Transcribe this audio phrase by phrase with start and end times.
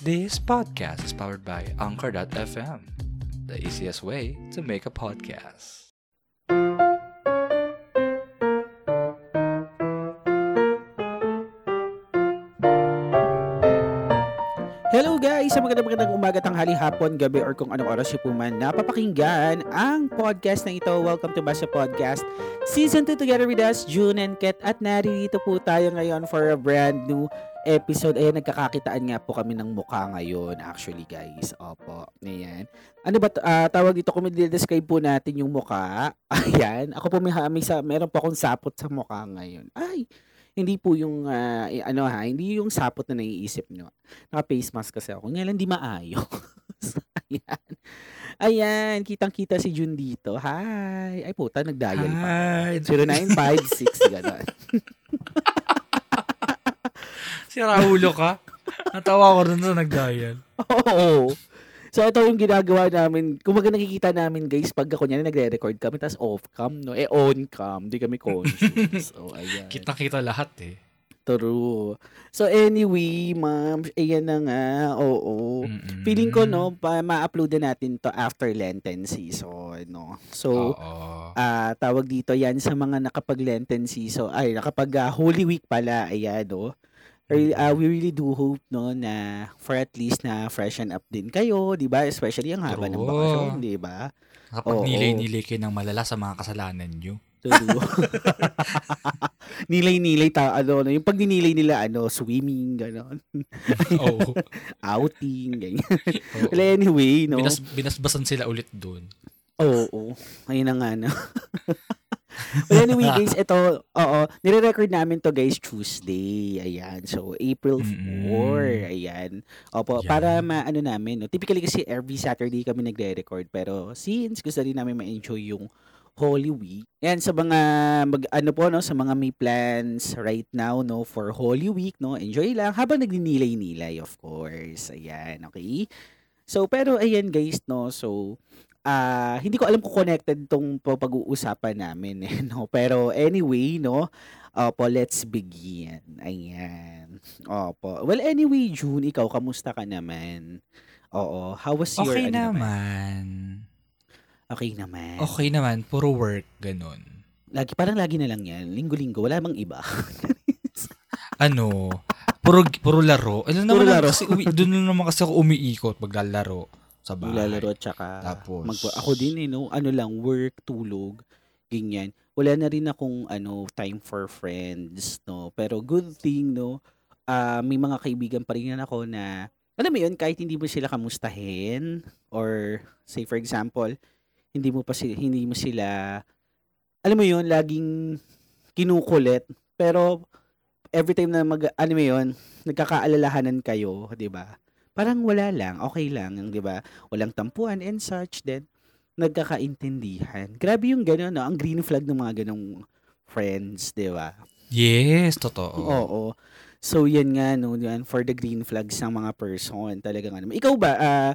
[0.00, 2.80] This podcast is powered by Anchor.fm,
[3.46, 5.83] the easiest way to make a podcast.
[15.54, 19.62] Sa magandang magandang umaga, tanghali, hapon, gabi, or kung anong oras nyo po man napapakinggan
[19.70, 20.90] ang podcast na ito.
[20.90, 22.26] Welcome to Basa Podcast.
[22.66, 24.58] Season 2 together with us, June and Ket.
[24.66, 27.30] At narito po tayo ngayon for a brand new
[27.70, 28.18] episode.
[28.18, 31.54] Ayan, nagkakakitaan nga po kami ng mukha ngayon actually guys.
[31.62, 32.66] Opo, ayan.
[33.06, 36.10] Ano ba, ah, tawag dito, kung describe po natin yung mukha.
[36.50, 39.70] Ayan, ako po may, may sa, meron po akong sapot sa mukha ngayon.
[39.70, 40.10] Ay,
[40.54, 41.26] hindi po yung
[41.68, 43.90] i- ano ha, hindi yung sapot na naiisip nyo.
[44.30, 45.28] Naka-face mask kasi ako.
[45.28, 46.26] Ngayon hindi maayos.
[47.24, 47.66] Ayan.
[48.36, 50.34] Ayan, kitang-kita si Jun dito.
[50.36, 51.22] Hi.
[51.22, 52.26] Ay puta, nag-dial pa.
[52.70, 52.78] Hi!
[52.78, 54.44] 0956 gano'n.
[57.48, 58.38] Si Raulo ka?
[58.90, 60.36] Natawa ko dun sa nag-dial.
[60.90, 61.30] Oo.
[61.94, 63.38] So ito yung ginagawa namin.
[63.38, 66.90] Kumaga nakikita namin guys pag kunyari nagre-record kami tapos off cam no.
[66.90, 69.14] Eh on cam, di kami conscious.
[69.14, 69.70] so ayan.
[69.70, 70.74] Kitang-kita lahat eh.
[71.22, 71.94] True.
[72.34, 74.64] So anyway, ma'am, ayan na nga.
[74.98, 75.64] Oo.
[75.70, 76.02] Mm-mm.
[76.02, 80.18] Feeling ko no, pa ma-upload na natin to after Lenten season, no.
[80.34, 80.74] So,
[81.38, 86.10] ah tawag dito yan sa mga nakapag Lenten season, ay nakapag ah, Holy Week pala,
[86.10, 86.76] ayan, no.
[87.32, 91.72] Ah, we really do hope no na for at least na freshen up din kayo,
[91.72, 92.04] 'di ba?
[92.04, 93.08] Especially ang haba ng True.
[93.08, 94.12] bakasyon, 'di ba?
[94.52, 96.92] Kapag nilay-nilay kayo ng malala sa mga kasalanan.
[97.00, 97.80] True.
[99.72, 103.16] nilay-nilay ta ano, no, yung pag ninilay nila ano, swimming gano'n,
[104.04, 104.36] Oo.
[104.84, 105.96] outing ganyan.
[106.52, 107.40] Well, anyway, no.
[107.40, 109.08] Binas, binasbasan sila ulit dun.
[109.60, 110.12] Oo,
[110.48, 111.08] ayun na nga no.
[112.70, 116.60] Well, anyway guys, ito, oo, nire-record namin to guys Tuesday.
[116.60, 117.06] Ayan.
[117.06, 117.90] So, April 4.
[117.90, 118.90] Mm-mm.
[118.90, 119.32] Ayan.
[119.70, 120.08] Opo, Yan.
[120.08, 121.30] para maano namin, no.
[121.30, 125.66] Typically kasi every Saturday kami nagre-record pero since gusto rin namin ma-enjoy yung
[126.14, 126.86] Holy Week.
[127.02, 127.58] Yan sa mga
[128.06, 132.14] mag, ano po no, sa mga may plans right now no for Holy Week no,
[132.14, 134.94] enjoy lang habang nagninilay-nilay of course.
[134.94, 135.90] Ayan, okay?
[136.46, 138.38] So pero ayan guys no, so
[138.84, 142.68] ah hindi ko alam kung connected tong pag-uusapan namin eh, no.
[142.68, 144.12] Pero anyway, no.
[144.54, 145.98] Opo, let's begin.
[146.22, 147.18] Ayan.
[147.42, 148.06] Opo.
[148.06, 150.62] Well, anyway, June, ikaw, kamusta ka naman?
[151.10, 151.58] Oo.
[151.58, 152.14] How was your...
[152.14, 153.22] Okay ano naman.
[154.46, 155.18] Okay naman.
[155.18, 155.82] Okay naman.
[155.82, 156.46] Puro work.
[156.62, 157.02] Ganun.
[157.50, 158.70] Lagi, parang lagi na lang yan.
[158.70, 159.26] Linggo-linggo.
[159.26, 159.82] Wala mang iba.
[161.34, 161.90] Ano,
[162.46, 163.42] puro, puro laro.
[163.50, 164.14] Ano Puro naman laro.
[164.14, 166.70] kasi, doon na naman kasi ako umiikot maglalaro
[167.04, 167.36] sa bahay.
[167.36, 168.24] Maglalaro tsaka...
[168.24, 169.68] Tapos- magpa- ako din eh, no?
[169.68, 171.20] Ano lang, work, tulog,
[171.68, 172.16] ganyan.
[172.32, 175.52] Wala na rin akong ano, time for friends, no?
[175.52, 176.80] Pero good thing, no?
[177.24, 180.92] ah may mga kaibigan pa rin ako na, alam mo yun, kahit hindi mo sila
[180.92, 183.88] kamustahin, or say for example,
[184.54, 186.20] hindi mo pa sila, hindi mo sila,
[187.00, 188.20] alam mo yun, laging
[188.76, 190.22] kinukulit, pero
[190.94, 192.26] every time na mag, ano mo yun,
[192.68, 194.60] nagkakaalalahanan kayo, di ba?
[194.94, 196.78] Parang wala lang, okay lang, di ba?
[197.10, 198.70] Walang tampuan and such, then
[199.18, 200.54] nagkakaintindihan.
[200.54, 201.42] Grabe yung gano'n, no?
[201.42, 202.86] Ang green flag ng mga ganong
[203.26, 204.38] friends, di ba?
[204.70, 205.74] Yes, totoo.
[205.82, 206.22] Oo.
[206.78, 210.54] So, yan nga, no, yan, for the green flags ng mga person, talagang ano.
[210.54, 211.32] Ikaw ba, ah,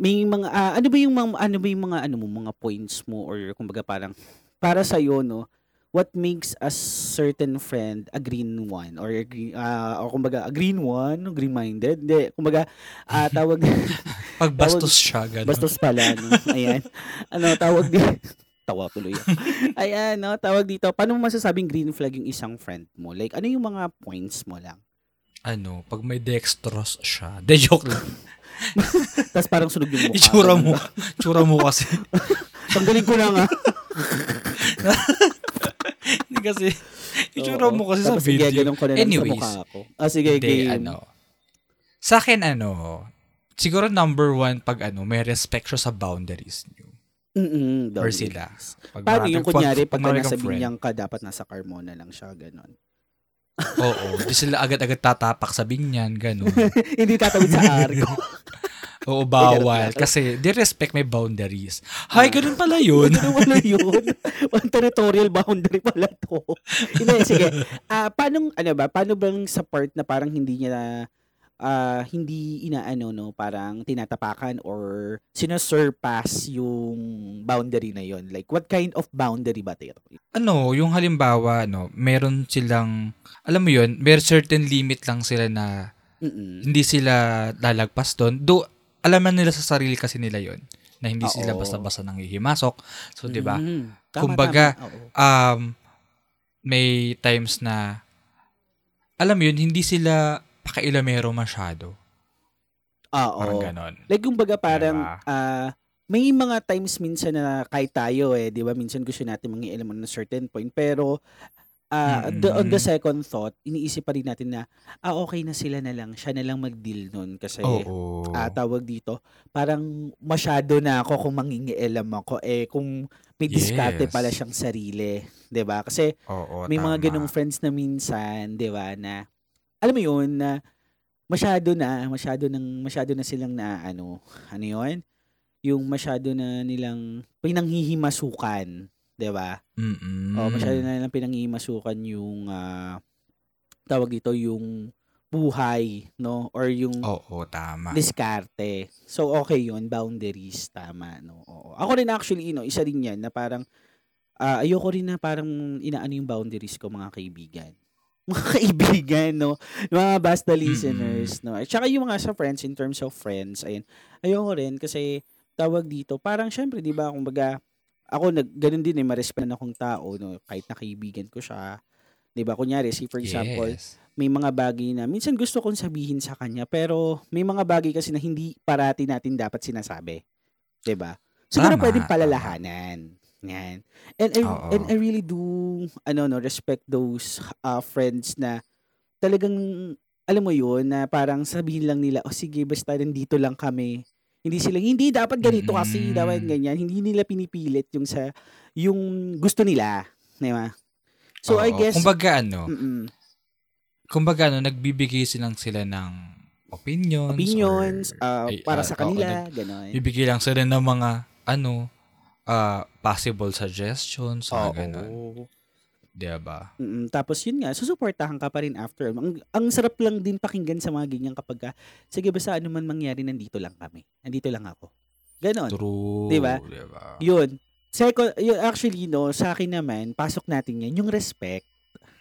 [0.00, 3.04] may mga, ah, ano ba yung mga, ano ba yung mga, ano mo, mga points
[3.04, 4.16] mo, or kumbaga parang,
[4.56, 5.44] para sa no,
[5.90, 10.52] what makes a certain friend a green one or a green ah or kumbaga a
[10.54, 12.66] green one green-minded hindi kumbaga
[13.10, 13.58] ah tawag
[14.40, 15.52] Pag bastos siya, gano'n.
[15.52, 16.32] Bastos pala, no?
[16.56, 16.80] Ayan.
[17.28, 18.08] Ano, tawag dito.
[18.68, 19.12] Tawa tuloy.
[19.84, 20.32] Ayan, no?
[20.40, 20.88] Tawag dito.
[20.96, 23.12] Paano mo masasabing green flag yung isang friend mo?
[23.12, 24.80] Like, ano yung mga points mo lang?
[25.44, 27.44] Ano, pag may dextrose siya.
[27.44, 28.00] De, joke lang.
[29.36, 30.16] Tapos parang sunog yung mukha.
[30.16, 30.72] Itsura Ganun mo.
[30.72, 30.82] ba?
[30.88, 31.84] Itsura mo kasi.
[32.72, 33.46] Tanggalin ko lang, ha?
[36.48, 36.72] Kasi.
[37.36, 38.62] Itsura mo kasi sa Tapos sige, video.
[38.62, 39.30] ganun ko na lang Anyways.
[39.34, 39.78] sa mukha ko.
[39.98, 40.72] Ah, sige, Hindi, game.
[40.78, 40.94] ano.
[41.98, 43.02] Sa akin, ano,
[43.54, 46.88] siguro number one, pag ano, may respect siya sa boundaries niyo.
[47.30, 48.50] Mm-mm, Or sila.
[48.90, 52.10] Pag Paano yung kunyari, pag marami nasa binyang ka, dapat nasa car mo na lang
[52.10, 52.74] siya, ganon.
[53.60, 54.18] Oo.
[54.24, 56.48] Di sila agad-agad tatapak sa binyan, gano'n.
[57.00, 58.08] Hindi tatawid sa arko.
[59.08, 59.96] Oo, bawal.
[59.96, 61.80] Kasi, di respect may boundaries.
[62.12, 63.08] Hay, ganun pala yun.
[63.16, 64.04] Ano wala yun?
[64.52, 66.44] One territorial boundary pala to.
[67.00, 67.48] Hindi, sige.
[67.88, 71.08] Ah, paano, ano ba, paano bang sa part na parang hindi niya
[71.60, 76.96] ah, hindi inaano, no, parang tinatapakan or sinasurpass yung
[77.44, 79.96] boundary na yon Like, what kind of boundary ba ito?
[80.32, 83.12] ano, yung halimbawa, no, meron silang,
[83.44, 86.68] alam mo yun, may certain limit lang sila na Mm-mm.
[86.68, 88.44] Hindi sila lalagpas doon.
[88.44, 88.68] Do,
[89.00, 90.60] alaman nila sa sarili kasi nila yon
[91.00, 91.32] na hindi Oo.
[91.32, 92.74] sila basta-basta nanghihimasok.
[93.16, 93.56] So, di ba?
[93.56, 94.12] Mhm.
[94.12, 94.84] Tama, Kumbaga, tama.
[94.86, 94.98] Oo.
[95.16, 95.60] um,
[96.60, 98.04] may times na,
[99.16, 101.96] alam mo yun, hindi sila pakailamero masyado.
[103.16, 103.40] Oo.
[103.40, 103.94] Parang ganon.
[104.06, 105.24] Like, kumbaga parang, Diba?
[105.24, 105.68] ah,
[106.10, 108.74] may mga times minsan na kahit tayo eh, di ba?
[108.74, 110.68] Minsan gusto natin mga element na certain point.
[110.74, 111.22] Pero,
[111.90, 112.88] ah, the- on the Mm-mm.
[112.88, 114.62] second thought, iniisip pa rin natin na,
[114.98, 116.14] ah, okay na sila na lang.
[116.14, 117.36] Siya na lang mag-deal nun.
[117.36, 118.30] Kasi, Oo.
[118.30, 119.18] ah, tawag dito,
[119.50, 119.82] parang
[120.16, 122.38] masyado na ako kung mangingialam ako.
[122.40, 124.12] Eh, kung may diskarte Yes.
[124.12, 125.20] pala siyang sarili.
[125.50, 125.82] Ba?
[125.82, 127.04] Kasi, Oo, may mga tama.
[127.04, 129.26] ganong friends na minsan, ba, na
[129.80, 130.60] alam mo 'yun na
[131.24, 134.20] masyado na, masyado nang masyado na silang na ano,
[134.52, 135.00] ano 'yun?
[135.64, 139.60] Yung masyado na nilang pinanghihimasukan, 'di ba?
[139.76, 140.40] Mm-mm.
[140.40, 142.96] O masyado na nilang pinanghihimasukan yung ah,
[143.84, 144.88] tawag dito yung
[145.30, 146.48] buhay, no?
[146.56, 147.92] Or yung Oo, tama.
[147.92, 148.88] diskarte.
[149.04, 151.44] So okay 'yun, boundaries tama, no?
[151.44, 151.76] Oo.
[151.76, 153.62] Ako rin actually, no, isa rin 'yan na parang
[154.40, 157.72] ah, ayoko rin na parang inaano yung boundaries ko mga kaibigan.
[158.30, 159.58] Mga kaibigan, no?
[159.90, 161.58] Mga basta listeners, no?
[161.58, 163.82] At saka yung mga sa friends, in terms of friends, ayun.
[164.22, 165.26] Ayoko rin kasi
[165.58, 167.58] tawag dito, parang syempre, di ba, kumbaga,
[168.10, 170.36] ako, nag, ganun din eh, ma-respect na akong tao, no?
[170.44, 171.78] Kahit na kaibigan ko siya.
[172.30, 173.98] Di ba, kunyari, si for example, yes.
[174.14, 178.12] may mga bagay na minsan gusto kong sabihin sa kanya pero may mga bagay kasi
[178.12, 180.22] na hindi parati natin dapat sinasabi.
[180.84, 181.16] 'Di ba?
[181.50, 182.98] Siguro Tama, pwedeng palalahanan.
[183.40, 183.80] Yan.
[184.20, 184.68] And I, Oo.
[184.76, 185.40] and I really do
[186.04, 188.60] ano no respect those uh, friends na
[189.16, 189.56] talagang
[190.28, 194.04] alam mo yun na parang sabihin lang nila oh sige basta nandito lang kami
[194.40, 196.16] hindi sila hindi dapat ganito kasi Mm-mm.
[196.16, 198.32] dapat ganyan hindi nila pinipilit yung sa
[198.72, 198.98] yung
[199.36, 200.08] gusto nila
[200.40, 200.72] di ba
[201.44, 201.78] so I Oo.
[201.78, 203.00] guess Kumbaga ano, mm-mm.
[204.08, 206.10] kumbaga ano, nagbibigay silang sila ng
[206.70, 207.34] opinions.
[207.34, 209.90] opinions or- uh, ay, para ah, sa kanila, nag- gano'n.
[209.90, 211.10] Bibigay lang sila ng mga,
[211.46, 211.90] ano,
[212.46, 215.10] ah, possible suggestions, mga ganun.
[215.10, 215.42] Oo.
[216.10, 216.74] Diba?
[216.76, 219.14] Mm, tapos yun nga, susuportahan ka pa rin after.
[219.14, 221.70] Ang, ang sarap lang din pakinggan sa mga ganyan kapag ka,
[222.10, 224.02] sige basta ano man mangyari, nandito lang kami.
[224.26, 224.90] Nandito lang ako.
[225.40, 225.70] Ganon.
[225.70, 226.28] True.
[226.28, 226.58] Diba?
[226.60, 227.16] Diba?
[227.22, 227.56] Yun.
[227.90, 231.66] Second, yun, actually, no, sa akin naman, pasok natin yan, yung respect.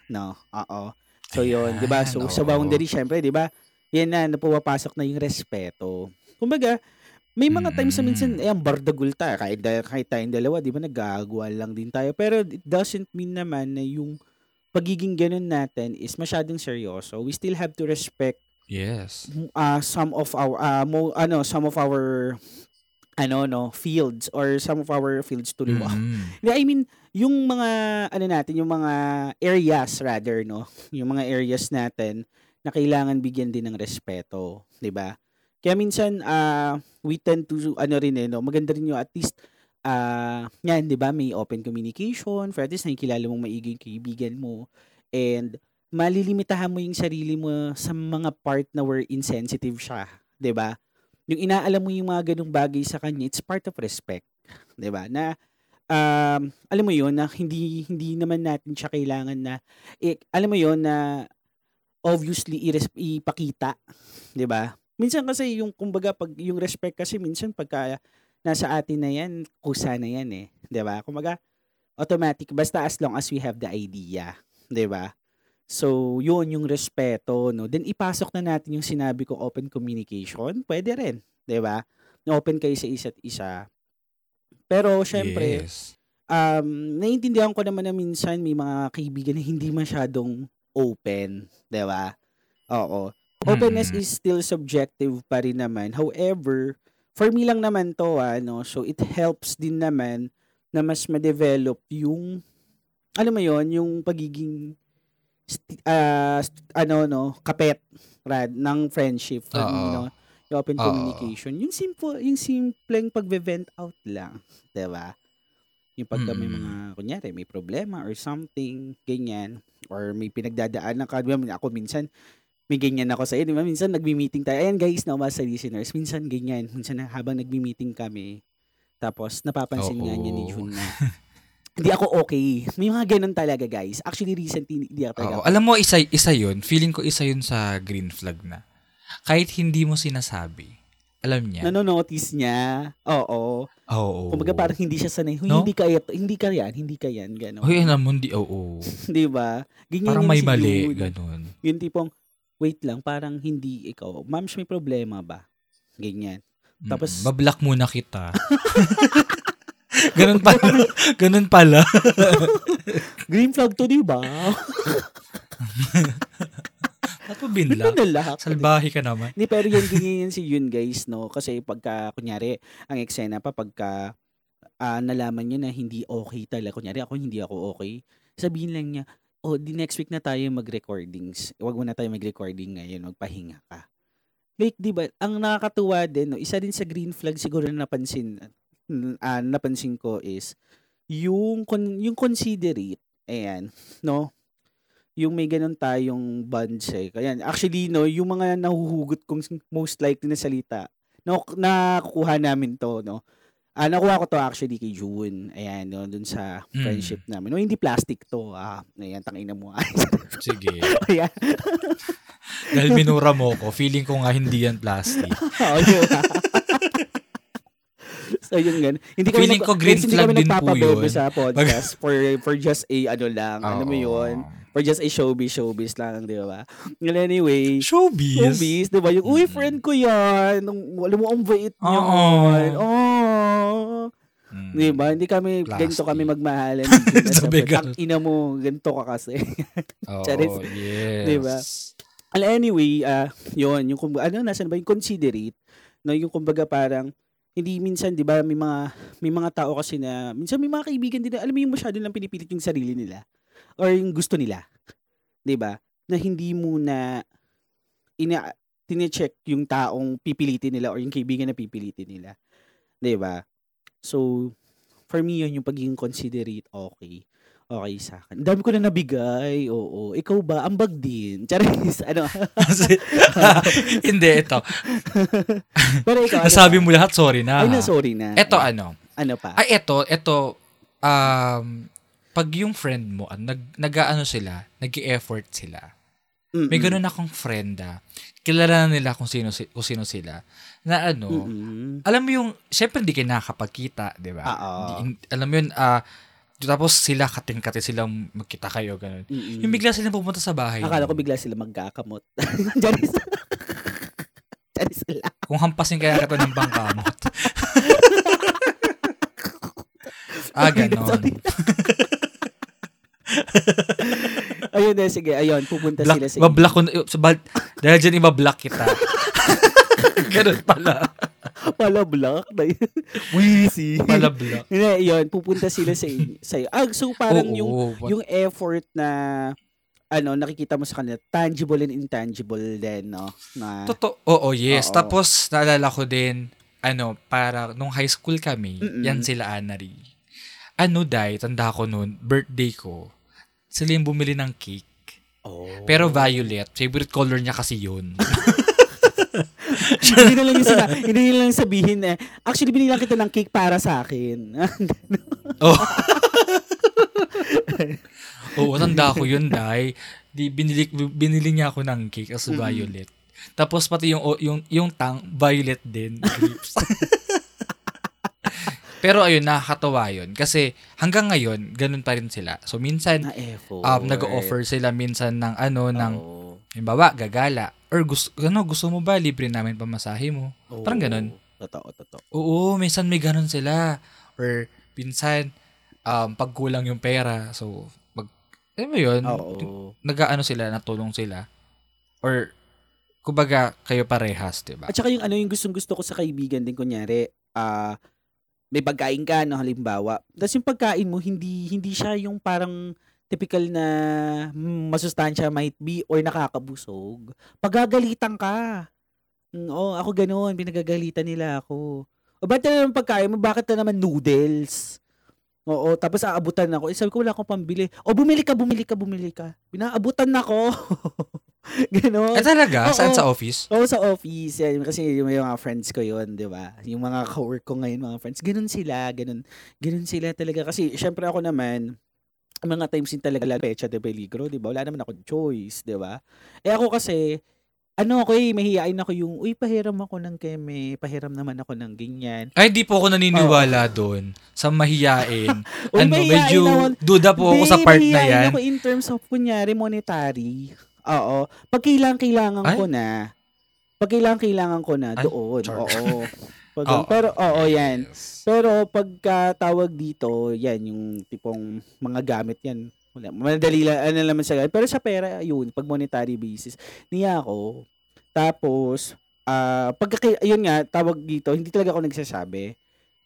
[0.09, 0.94] No, oo.
[1.30, 2.01] So yun, 'di ba?
[2.09, 3.53] So sa boundary syempre, 'di ba?
[3.94, 6.09] Yan na napupapasok na yung respeto.
[6.42, 6.81] Kumbaga,
[7.37, 10.81] may mga times na minsan eh ang bardagul tayo kahit kahit tayong dalawa, 'di ba?
[10.83, 12.11] Nagagawa lang din tayo.
[12.13, 14.19] Pero it doesn't mean naman na yung
[14.69, 17.21] pagiging ganun natin is masyadong seryoso.
[17.25, 19.25] We still have to respect Yes.
[19.57, 22.37] uh, some of our uh, mo, ano some of our
[23.17, 26.21] ano no fields or some of our fields to live Mm-mm.
[26.45, 27.69] Yeah, I mean, yung mga
[28.13, 28.93] ano natin, yung mga
[29.41, 30.69] areas rather, no?
[30.93, 32.29] Yung mga areas natin
[32.61, 35.17] na kailangan bigyan din ng respeto, 'di ba?
[35.59, 38.39] Kaya minsan ah we tend to ano rin eh, no?
[38.39, 39.35] Maganda rin yung at least
[39.83, 41.11] ah yan, 'di ba?
[41.11, 44.67] May open communication, for at least nakikilala mong maigi kaibigan mo
[45.11, 45.59] and
[45.91, 50.07] malilimitahan mo yung sarili mo sa mga part na where insensitive siya,
[50.39, 50.79] 'di ba?
[51.27, 54.25] Yung inaalam mo yung mga ganung bagay sa kanya, it's part of respect,
[54.79, 55.11] 'di ba?
[55.11, 55.35] Na
[55.91, 59.56] um, alam mo yon na hindi hindi naman natin siya kailangan na
[60.00, 61.27] eh, alam mo yon na
[62.03, 62.63] obviously
[62.95, 63.75] ipakita,
[64.35, 64.71] 'di ba?
[64.99, 67.95] Minsan kasi yung kumbaga pag yung respect kasi minsan pagka
[68.44, 70.99] nasa atin na yan, kusa na yan eh, 'di ba?
[71.07, 71.39] Kumbaga
[71.95, 74.35] automatic basta as long as we have the idea,
[74.68, 75.15] 'di ba?
[75.69, 77.69] So, yun yung respeto, no?
[77.69, 81.15] Then ipasok na natin yung sinabi ko open communication, pwede rin,
[81.47, 81.87] 'di ba?
[82.27, 83.71] Na open kayo sa isa't isa.
[84.69, 85.95] Pero syempre, Yes.
[86.29, 92.13] um, naiintindihan ko naman na minsan may mga kaibigan na hindi masyadong open, 'di ba?
[92.69, 93.13] Oo.
[93.49, 95.94] Openness is still subjective pa rin naman.
[95.97, 96.77] However,
[97.18, 100.29] for me lang naman to, ano, so it helps din naman
[100.69, 102.45] na mas ma-develop yung
[103.18, 104.77] alam mo yon yung pagiging
[105.49, 105.81] sti-
[106.45, 107.81] st- ano no, kapet
[108.23, 109.91] rad ng friendship for me, Oo.
[109.91, 110.03] no?
[110.49, 110.85] Yung open Oo.
[110.85, 111.57] communication.
[111.57, 114.39] Yung simple, yung simpleng pagve-vent out lang,
[114.73, 115.18] 'di ba?
[115.99, 116.56] Yung pagka may Mm.
[116.63, 119.59] mga kunyari may problema or something, ganyan,
[119.91, 122.07] or may pinagdadaanan ka, ako minsan
[122.69, 123.66] may ganyan ako sa iyo, di ba?
[123.66, 124.61] Minsan nagmi-meeting tayo.
[124.61, 128.45] Ayan guys, mga sa listeners, minsan ganyan, minsan na- habang nagmi-meeting kami,
[129.02, 130.69] tapos napapansin nga niya ni Oo.
[130.69, 130.85] Jun na
[131.80, 132.69] hindi ako okay.
[132.78, 134.06] May mga ganun talaga, guys.
[134.06, 135.47] Actually, recently, hindi ako talaga Oo.
[135.49, 136.61] Alam mo, isa, isa yun.
[136.61, 138.61] Feeling ko isa yun sa green flag na.
[139.26, 140.76] Kahit hindi mo sinasabi,
[141.23, 141.64] alam niya.
[141.66, 142.92] Nanonotice niya.
[143.07, 143.66] Oo.
[143.66, 144.21] Oo.
[144.30, 145.40] Kumbaga parang hindi siya sanay.
[145.40, 145.64] Huy, No?
[145.64, 147.64] hindi kaya, hindi ka yan, hindi ka yan, gano'n.
[147.64, 148.78] Uy, alam mo, hindi, oo.
[149.09, 149.64] Di ba?
[149.90, 150.94] Ganyan Parang may si mali, Jun.
[150.94, 151.42] ganun.
[151.64, 152.11] Yung tipong,
[152.59, 154.21] wait lang, parang hindi ikaw.
[154.28, 155.47] Ma'am, may problema ba?
[155.95, 156.44] Ganyan.
[156.80, 158.31] Tapos- Mm, bablock muna kita.
[160.19, 160.85] ganun pala.
[161.19, 161.81] ganun pala.
[163.31, 164.19] Green flag to, di ba?
[167.30, 167.94] Ba't mo Ba't binlock?
[167.94, 168.42] nalak?
[168.42, 169.30] Salbahe ka naman.
[169.37, 171.30] Hindi, pero yan, ganyan si Yun, guys, no?
[171.30, 172.57] Kasi pagka, kunyari,
[172.89, 174.18] ang eksena pa, pagka
[174.80, 178.01] ah, nalaman niya na hindi okay talaga, kunyari, ako hindi ako okay,
[178.39, 179.04] sabihin lang niya,
[179.43, 181.55] oh, di next week na tayo mag-recordings.
[181.59, 183.87] Huwag mo na tayo mag-recording ngayon, magpahinga ka.
[184.59, 188.35] Like, di ba, ang nakakatuwa din, no, isa din sa green flag siguro na napansin,
[189.23, 190.59] ah, napansin ko is,
[191.07, 193.71] yung, con- yung considerate, ayan,
[194.03, 194.35] no,
[195.19, 197.11] yung may ganun tayong bonds eh.
[197.11, 200.87] Kaya actually no, yung mga nahuhugot kong most likely na salita,
[201.27, 203.23] no, nakukuha namin to, no.
[203.80, 205.56] Ah, nakuha ko to actually kay June.
[205.56, 206.83] Ayan, no, dun sa Mm.
[206.83, 207.48] friendship namin.
[207.48, 208.52] No, hindi plastic to.
[208.52, 209.71] Ah, ayan, tangina mo.
[210.44, 210.83] Sige.
[211.07, 211.31] ayan.
[212.69, 215.31] Dahil minura mo ko, feeling ko nga hindi yan plastic.
[215.64, 216.04] Oo, yun.
[218.44, 218.95] so, yun gan.
[219.16, 221.09] Hindi kami Feeling nag- ko green hindi flag kami din po nagpapabebe yun.
[221.09, 224.44] sa podcast for for just a ano lang, ano mo yun?
[224.69, 226.62] For just a showbiz, showbiz lang, di ba?
[227.02, 228.38] Well, anyway, Showbiz.
[228.54, 229.09] Showbiz, di ba?
[229.09, 229.50] Yung, uy, Mm.
[229.50, 230.62] friend ko yan.
[230.62, 231.90] Nung, alam mo, ang bait niya.
[231.98, 232.06] Oo.
[232.78, 233.08] Oh.
[234.49, 234.71] Mm.
[234.73, 235.06] Di ba?
[235.13, 235.94] Hindi kami, Plastic.
[235.94, 236.87] ganito kami magmahalan.
[237.37, 237.65] Sabi.
[237.69, 239.37] Tang ina mo, ganito ka kasi.
[240.09, 240.53] Oo, Charis.
[240.73, 241.25] yes.
[241.29, 241.57] Diba?
[242.33, 245.57] Well, anyway, ah yun, yung, kumbaga, ano, nasan ba, yung considerate,
[246.06, 247.09] no, yung kumbaga parang,
[247.57, 251.21] hindi minsan, di ba, may mga, may mga tao kasi na, minsan may mga kaibigan
[251.25, 253.25] din na, alam mo yung masyado lang pinipilit yung sarili nila,
[253.81, 254.61] or yung gusto nila,
[255.41, 257.21] di ba, na hindi muna,
[258.21, 258.53] ina,
[258.89, 262.33] tine-check yung taong pipilitin nila or yung kaibigan na pipilitin nila.
[262.97, 263.45] 'Di ba?
[263.99, 264.49] So,
[265.09, 267.25] for me yun yung pagiging considerate okay.
[267.69, 268.41] Okay sa akin.
[268.41, 269.69] Dami ko na nabigay.
[269.69, 270.18] Oo.
[270.18, 270.65] Ikaw ba?
[270.65, 271.45] Ambag din.
[271.49, 272.01] Charis.
[272.01, 272.25] Ano?
[274.09, 274.57] Hindi, ito.
[276.07, 277.61] Pero ikaw, ano Nasabi mo lahat, sorry na.
[277.61, 278.33] Ay, na, sorry na.
[278.33, 278.97] Ito Ay, ano.
[279.13, 279.53] Ano pa?
[279.53, 280.57] Ay, ito, ito.
[280.97, 281.85] Um,
[282.33, 285.94] pag yung friend mo, ah, nag, nag-ano sila, nag-effort sila.
[286.49, 286.73] Mm-mm.
[286.73, 288.01] May ganun akong friend ah.
[288.49, 290.41] Kilala na nila kung sino, si- kung sino sila.
[290.81, 292.01] Na ano, Mm-mm.
[292.01, 294.41] alam mo yung, syempre hindi kayo nakakapagkita, di ba?
[295.29, 296.01] Alam mo yun, ah,
[296.57, 299.29] tapos sila kating-kati silang magkita kayo, ganun.
[299.29, 299.61] Mm-mm.
[299.61, 300.81] Yung bigla silang pumunta sa bahay.
[300.81, 302.25] Akala ko bigla sila magkakamot.
[302.81, 303.13] Charis.
[304.75, 305.35] Charis lang.
[305.45, 307.15] Kung hampasin kaya kita ng bangkamot.
[310.57, 310.73] ah.
[310.73, 311.31] Sorry.
[311.37, 311.79] Ayun
[314.91, 315.31] na, sige.
[315.31, 317.45] Ayun, pupunta Black, sila sa bablock ko, na- sa bal-
[317.79, 318.85] dahil dyan ibablock kita.
[320.33, 321.09] ganon pala.
[321.75, 322.45] Pala black.
[323.35, 323.99] Wheezy.
[323.99, 324.67] Pala block.
[324.67, 326.07] Hindi, yun, pupunta sila sa
[326.39, 328.05] sa Ah, so parang Oo, yung oo.
[328.07, 329.07] yung effort na
[330.09, 333.29] ano, nakikita mo sa kanila, tangible and intangible din, no?
[333.53, 334.17] Na, Totoo.
[334.25, 334.89] Oo, yes.
[334.89, 334.95] Oo.
[334.97, 336.49] Tapos, naalala ko din,
[336.81, 339.05] ano, para, nung high school kami, Mm-mm.
[339.05, 339.93] yan sila Anari.
[340.73, 343.13] Ano, dai, tanda ko noon, birthday ko,
[343.69, 345.21] sila yung bumili ng cake.
[345.45, 345.69] oh.
[345.85, 348.18] Pero violet, favorite color niya kasi yun.
[350.02, 353.54] hindi na lang yung sina- hindi na lang sabihin na, actually, binilang kita ng cake
[353.54, 354.57] para sa akin.
[355.64, 355.80] oh.
[358.59, 359.94] Oo, tanda ko yun, dai.
[360.33, 363.07] Di, binili, binili niya ako ng cake as violet.
[363.56, 366.19] Tapos pati yung, yung, yung tang, violet din.
[366.19, 366.76] Grapes.
[368.99, 370.35] Pero ayun, nakakatawa yun.
[370.35, 372.59] Kasi hanggang ngayon, ganun pa rin sila.
[372.68, 373.33] So minsan, na
[373.71, 376.59] um, nag-offer sila minsan ng ano, ng, Oo.
[376.75, 377.71] halimbawa, gagala.
[377.89, 380.51] Or gusto, ano, gusto mo ba, libre namin pamasahe mo?
[380.68, 380.83] Oo.
[380.83, 381.25] Parang ganun.
[381.59, 382.21] Totoo, totoo.
[382.35, 384.03] Oo, minsan may ganun sila.
[384.35, 384.68] Or
[384.99, 385.56] minsan,
[386.03, 388.27] um, pag kulang yung pera, so, mag,
[388.75, 389.95] alam mo yun, Oo.
[390.03, 391.47] nag-ano sila, natulong sila.
[392.19, 392.51] Or,
[393.23, 394.91] kumbaga, kayo parehas, di ba?
[394.91, 397.95] At saka yung ano yung gustong gusto ko sa kaibigan din kunyari, ah
[398.69, 400.21] may pagkain ka no halimbawa.
[400.38, 402.94] Tapos yung pagkain mo hindi hindi siya yung parang
[403.30, 403.85] typical na
[404.90, 407.33] masustansya might be or nakakabusog.
[407.61, 408.90] Pagagalitan ka.
[409.54, 412.06] Mm, oh, ako ganoon, pinagagalitan nila ako.
[412.40, 413.38] O ba't na naman pagkain mo?
[413.38, 415.02] Bakit na naman noodles?
[415.69, 416.90] Oo, tapos aabutan ako.
[416.90, 417.85] Eh, sabi ko, wala akong pambili.
[418.02, 419.54] O, bumili ka, bumili ka, bumili ka.
[419.69, 420.73] Pinaabutan ako.
[421.95, 422.35] Ganon.
[422.35, 422.89] Eh talaga?
[422.89, 422.95] Oo.
[422.95, 423.68] Saan sa office?
[423.69, 424.63] Oo, sa office.
[424.63, 426.75] Yan, kasi yung, yung mga friends ko yun, di ba?
[426.87, 428.39] Yung mga ka-work ko ngayon, mga friends.
[428.42, 429.44] Ganun sila, ganun.
[429.78, 430.69] Ganun sila talaga.
[430.71, 431.99] Kasi, syempre ako naman,
[432.59, 434.71] mga times din talaga lalo pecha de peligro, di ba?
[434.71, 436.19] Wala naman akong choice, di ba?
[436.63, 437.39] Eh ako kasi,
[437.99, 441.92] ano ako eh, mahihain ako yung, uy, pahiram ako ng keme, pahiram naman ako ng
[441.95, 442.45] ganyan.
[442.56, 445.51] Ay, di po ako naniniwala doon sa mahiyain.
[445.95, 446.92] Uy, ano, mahihain medyo naman.
[446.99, 448.47] duda po ako sa part na mahihain yan.
[448.51, 450.71] ako in terms of, kunyari, monetary.
[451.09, 451.37] Oo.
[451.68, 452.78] Pag kailangan, kailangan Ay?
[452.78, 453.33] ko na.
[453.99, 455.63] Pag kailangan, kailangan ko na, Ay, doon.
[455.66, 455.78] char.
[455.81, 456.23] Oo.
[456.80, 457.04] Pag, Oo.
[457.09, 458.07] Pero, oo, yan.
[458.07, 458.45] Yes.
[458.47, 462.87] Pero pagka tawag dito, yan, yung tipong mga gamit yan.
[463.11, 466.80] Wala, madali lang, ano naman sa Pero sa pera, yun, pag monetary basis.
[467.11, 467.83] Niya ako.
[468.31, 472.78] Tapos, ah pagka, yun nga, tawag dito, hindi talaga ako nagsasabi.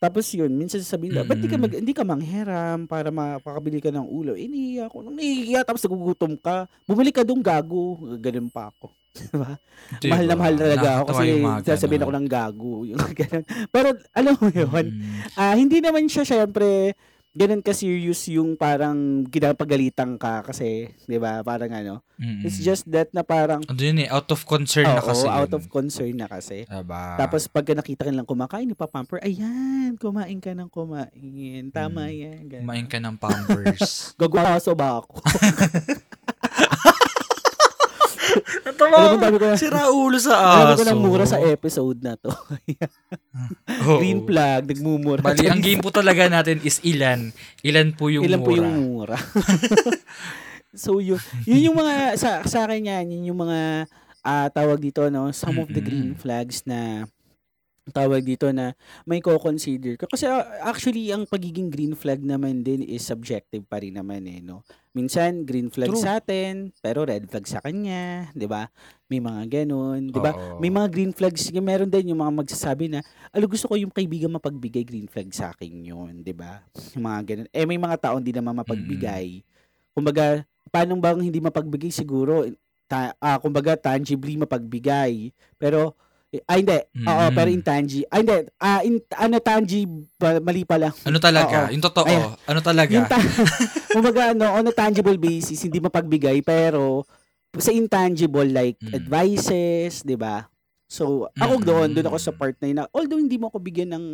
[0.03, 3.87] Tapos yun, minsan sasabihin nila, ba't di ka, mag, hindi ka manghiram para makakabili ka
[3.87, 4.35] ng ulo?
[4.35, 4.97] Eh, nahihiya ako.
[4.99, 8.03] Nung nahihiya, tapos nagugutom ka, bumili ka dong gago.
[8.19, 8.91] Ganun pa ako.
[9.31, 9.55] Diba?
[10.01, 10.11] Diba?
[10.11, 11.25] Mahal na mahal talaga ako kasi
[11.63, 12.71] sasabihin ako ng gago.
[12.89, 13.43] Yung ganun.
[13.71, 15.39] Pero alam mo yun, Mm.
[15.39, 16.97] ah hindi naman siya syempre
[17.33, 21.41] ganun ka-serious yung parang ginapagalitan ka kasi, 'di ba?
[21.41, 21.95] Parang ano.
[22.15, 22.41] Mm-mm.
[22.41, 25.49] It's just that na parang Ano yun eh, out of concern na oo, kasi out
[25.49, 25.57] yun.
[25.57, 26.63] of concern na kasi.
[26.63, 27.17] Diba?
[27.17, 31.63] Tapos pagka nakita ka nilang kumakain, ipapamper, ayan, kumain ka ng kumain.
[31.69, 32.13] Tama Mm.
[32.15, 32.41] yan.
[32.47, 32.63] ganun.
[32.63, 33.81] kumain ka ng pampers.
[34.21, 35.17] Gagawaso ba ako?
[38.65, 40.79] Natawa Alam ko Sira ulo sa alam aso.
[40.79, 42.31] ko ng mura sa episode na to.
[43.83, 43.97] Oo.
[43.97, 45.21] Green flag, nagmumura.
[45.21, 47.33] Bali, ang game po talaga natin is ilan.
[47.61, 48.47] Ilan po yung Ilan mura.
[48.47, 49.17] po yung mura?
[50.73, 53.85] so yun, yun yung mga sa sa akin yan, yun yung mga
[54.21, 57.05] ah, tawag dito no, some of the green flags na
[57.91, 58.71] tawag dito na
[59.03, 60.07] may ko-consider ko.
[60.07, 64.39] Kasi ah, actually ang pagiging green flag naman din is subjective pa rin naman eh
[64.39, 64.63] no.
[64.95, 65.99] Minsan green flag True.
[65.99, 68.69] sa atin, pero red flag sa kanya, 'di ba?
[69.11, 70.31] May mga ganun, 'di ba?
[70.61, 73.01] May mga green flags, meron din yung mga magsasabi na,
[73.33, 76.63] alo gusto ko yung kaibigan mapagbigay green flag sa akin yun, 'di ba?
[76.95, 77.47] Mga ganun.
[77.51, 79.41] Eh may mga taong hindi naman mapagbigay.
[79.97, 82.47] Kumbaga, paano bang hindi mapagbigay siguro
[82.87, 85.33] ta, ah, kumbaga tangibly mapagbigay.
[85.57, 85.97] Pero
[86.41, 86.77] ah, hindi.
[86.99, 87.33] Oo, Mm.
[87.33, 88.07] pero intangible.
[88.07, 88.35] Ah, hindi.
[88.57, 90.05] Ah, in, ano, tangible,
[90.39, 90.89] mali pala.
[90.99, 91.57] Ano talaga?
[91.65, 91.71] Oo.
[91.71, 92.07] Yung totoo.
[92.07, 92.33] Ayan.
[92.43, 92.91] Ano talaga?
[92.91, 93.19] Yung ta-
[93.93, 97.05] kumbaga, ano, on a tangible basis, hindi mapagbigay, pero
[97.53, 98.93] sa intangible, like Mm.
[98.95, 100.49] advices, di ba?
[100.85, 101.63] So, ako Mm.
[101.63, 104.05] doon, doon ako sa part na yun although hindi mo ako bigyan ng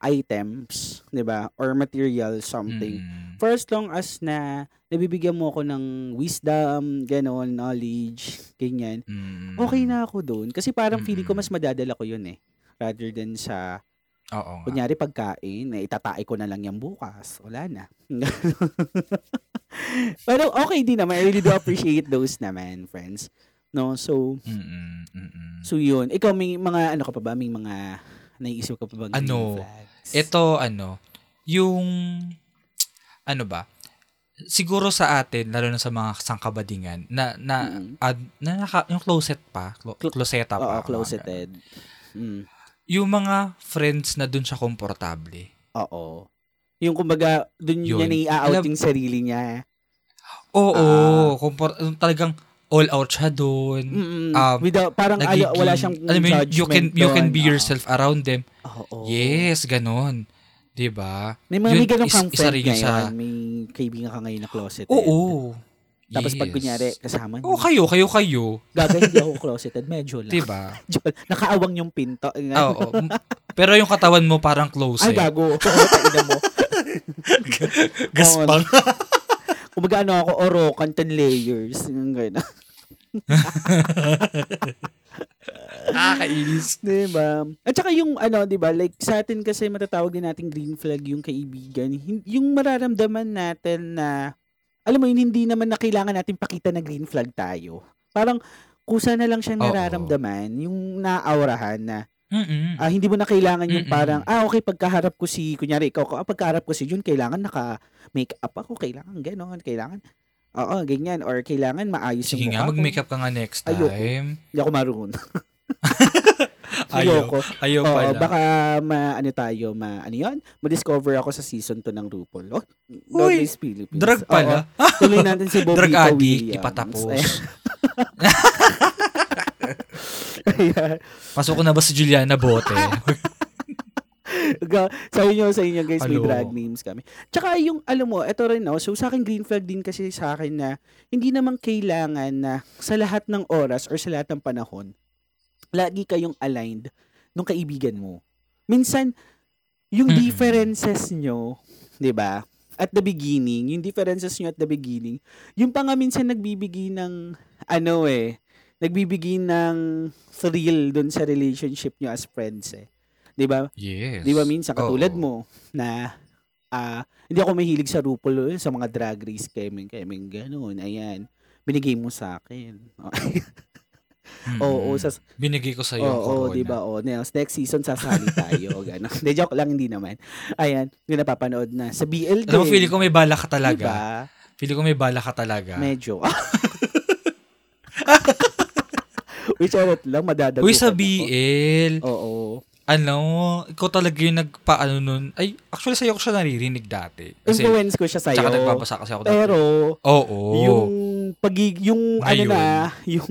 [0.00, 1.50] items, di ba?
[1.54, 2.98] Or material something.
[2.98, 3.36] Mm.
[3.36, 5.84] For as long as na nabibigyan mo ako ng
[6.14, 9.58] wisdom, ganon, knowledge, ganyan, Mm.
[9.58, 10.48] okay na ako doon.
[10.50, 11.42] Kasi parang feeling ko Mm-mm.
[11.42, 12.38] mas madadala ko yun eh.
[12.78, 13.82] Rather than sa
[14.28, 14.64] Oo nga.
[14.68, 17.40] Kunyari pagkain, eh, itatae ko na lang yan bukas.
[17.40, 17.88] Wala na.
[20.28, 21.16] Pero okay din naman.
[21.16, 23.32] I really do appreciate those naman, friends.
[23.68, 25.04] No, so, Mm-mm.
[25.12, 25.48] Mm-mm.
[25.60, 26.08] so yun.
[26.08, 27.32] Ikaw may mga, ano ka pa ba?
[27.32, 28.00] May mga,
[28.38, 29.04] naiisip ka pa ba?
[29.10, 29.58] Ano?
[29.58, 30.10] flags?
[30.10, 30.98] Ito, ano,
[31.44, 31.84] yung,
[33.24, 33.64] ano ba,
[34.46, 37.98] siguro sa atin, lalo na sa mga sangkabadingan, na, na, Mm-mm.
[37.98, 40.78] ad, na naka, yung closet pa, clo- Clo- closeta pa.
[40.78, 41.58] Oo, closeted.
[42.14, 42.46] Mm.
[42.88, 45.50] Yung mga friends na dun siya komportable.
[45.76, 46.24] Oo.
[46.78, 47.98] Yung kumbaga, dun Yun.
[48.00, 49.66] niya nai-out Alam- yung sarili niya.
[50.54, 52.32] Oo, kompor- talagang
[52.68, 53.84] all out siya dun.
[53.84, 54.30] Mm-mm.
[54.30, 57.34] Um, Without, parang ala, wala siyang alam mo you can you can doon.
[57.34, 57.48] be Oo.
[57.48, 58.44] yourself around them.
[58.62, 59.04] Oo.
[59.04, 60.28] Yes, ganon.
[60.72, 61.34] 'Di ba?
[61.46, 62.78] May mga Yun may ganun kang friend ngayon.
[62.78, 63.32] sa- May
[63.68, 64.88] kaibigan ka ngayon na closeted.
[64.88, 65.56] Oo.
[66.08, 66.54] Tapos pag Yes.
[66.54, 67.44] kunyari, kasama niyo.
[67.44, 68.44] Oh, kayo, kayo, kayo.
[68.72, 69.84] Gaga, hindi ako closeted.
[69.84, 70.32] Medyo lang.
[70.32, 70.72] 'Di ba?
[70.78, 72.32] Medyo, nakaawang yung pinto.
[72.32, 72.84] Oo.
[72.94, 73.12] M-
[73.52, 75.16] Pero yung katawan mo parang close Ay, eh.
[75.18, 75.52] gago.
[78.14, 78.64] Gaspang.
[79.78, 81.86] Kumbaga ano ako, orokan, 10 layers.
[81.86, 82.42] Yung gano'n.
[85.94, 86.82] Nakakainis.
[86.82, 87.46] Diba?
[87.62, 88.74] At saka yung ano, 'di ba?
[88.74, 91.94] Like sa atin kasi matatawag din nating green flag yung kaibigan.
[92.26, 94.34] Yung mararamdaman natin na
[94.82, 97.86] alam mo yun, hindi naman na kailangan natin pakita na green flag tayo.
[98.10, 98.42] Parang
[98.88, 99.68] kusa na lang siya Oo.
[99.68, 102.76] nararamdaman, yung naaurahan na Mm-mm.
[102.76, 103.90] ah, hindi mo na kailangan yung Mm-mm.
[103.90, 108.36] parang, ah, okay, pagkaharap ko si, kunyari, ikaw, ah, pagkaharap ko si Jun, kailangan naka-make
[108.38, 110.04] up ako, kailangan gano'n, kailangan,
[110.54, 112.72] oo, ganyan, or kailangan maayos Sige yung nga, mukha ko.
[112.74, 113.88] mag-makeup ka nga next Ayoko.
[113.88, 114.26] time.
[114.44, 115.12] Hindi ako marunong.
[116.88, 117.24] Ayaw.
[117.24, 117.38] Ayoko.
[117.58, 118.12] Ayaw Oo, pala.
[118.14, 118.40] baka
[118.80, 120.36] ma, ano tayo, ma, ano yun?
[120.60, 122.48] Ma-discover ako sa season 2 ng RuPaul.
[122.50, 122.64] Oh,
[123.10, 123.88] Uy, Philippines.
[123.92, 124.68] Drug pala.
[124.70, 126.56] Oo, tuloy natin si Bobito Drug addict, Williams.
[126.56, 127.08] ipatapos.
[127.08, 127.28] Ayan.
[131.36, 132.72] Pasok ko na ba si Juliana Bote?
[134.60, 136.28] Ga- sa inyo, sa inyo guys, may Hello.
[136.28, 137.00] drag names kami.
[137.32, 138.76] Tsaka yung, alam mo, eto rin, no?
[138.76, 140.68] So, sa akin, green flag din kasi sa akin na
[141.08, 144.92] hindi naman kailangan na sa lahat ng oras or sa lahat ng panahon,
[145.72, 146.92] lagi kayong aligned
[147.32, 148.20] nung kaibigan mo.
[148.68, 149.16] Minsan,
[149.88, 151.56] yung differences nyo,
[151.96, 152.44] di ba?
[152.78, 155.18] At the beginning, yung differences nyo at the beginning,
[155.56, 157.34] yung pa nga minsan nagbibigay ng,
[157.64, 158.38] ano eh,
[158.78, 162.86] nagbibigay ng thrill dun sa relationship nyo as friends eh.
[163.38, 163.70] Di ba?
[163.78, 164.26] yes.
[164.26, 165.20] Di ba minsan katulad Oo.
[165.20, 165.34] mo
[165.70, 166.18] na
[166.68, 171.24] ah hindi ako mahilig sa RuPaul sa mga drag race keming keming ganoon ayan
[171.68, 172.80] binigay mo sa akin.
[174.48, 174.60] Mm-mm.
[174.60, 175.08] Oo, sa
[175.40, 176.84] Binigay ko sa iyo Oo, di ba?
[176.84, 178.80] Oh, next, next season sasali tayo.
[178.88, 179.12] Ganun.
[179.24, 180.16] De joke lang, hindi naman.
[180.56, 181.92] Ayan, yung napapanood na.
[181.92, 183.88] Sa BL mo, feeling ko may bala ka talaga.
[183.88, 184.28] Diba?
[184.60, 185.80] Feeling ko may bala ka talaga.
[185.80, 186.20] Medyo.
[189.56, 190.92] Which charot lang, madadagutan Uy, sa.
[190.92, 192.60] BL, Oo.
[192.84, 193.16] ano,
[193.64, 195.32] ikaw talaga yung nagpaano nun.
[195.32, 197.32] Ay, actually sa'yo ko siya naririnig dati.
[197.40, 198.36] Kasi, Influence ko siya sa'yo.
[198.36, 199.32] tsaka nagbabasa kasi ako dati.
[199.34, 199.58] Pero,
[199.96, 200.38] Oo.
[200.58, 200.84] yung
[201.36, 202.48] pagi yung ano Ngayon.
[202.48, 202.64] na,
[203.06, 203.28] yung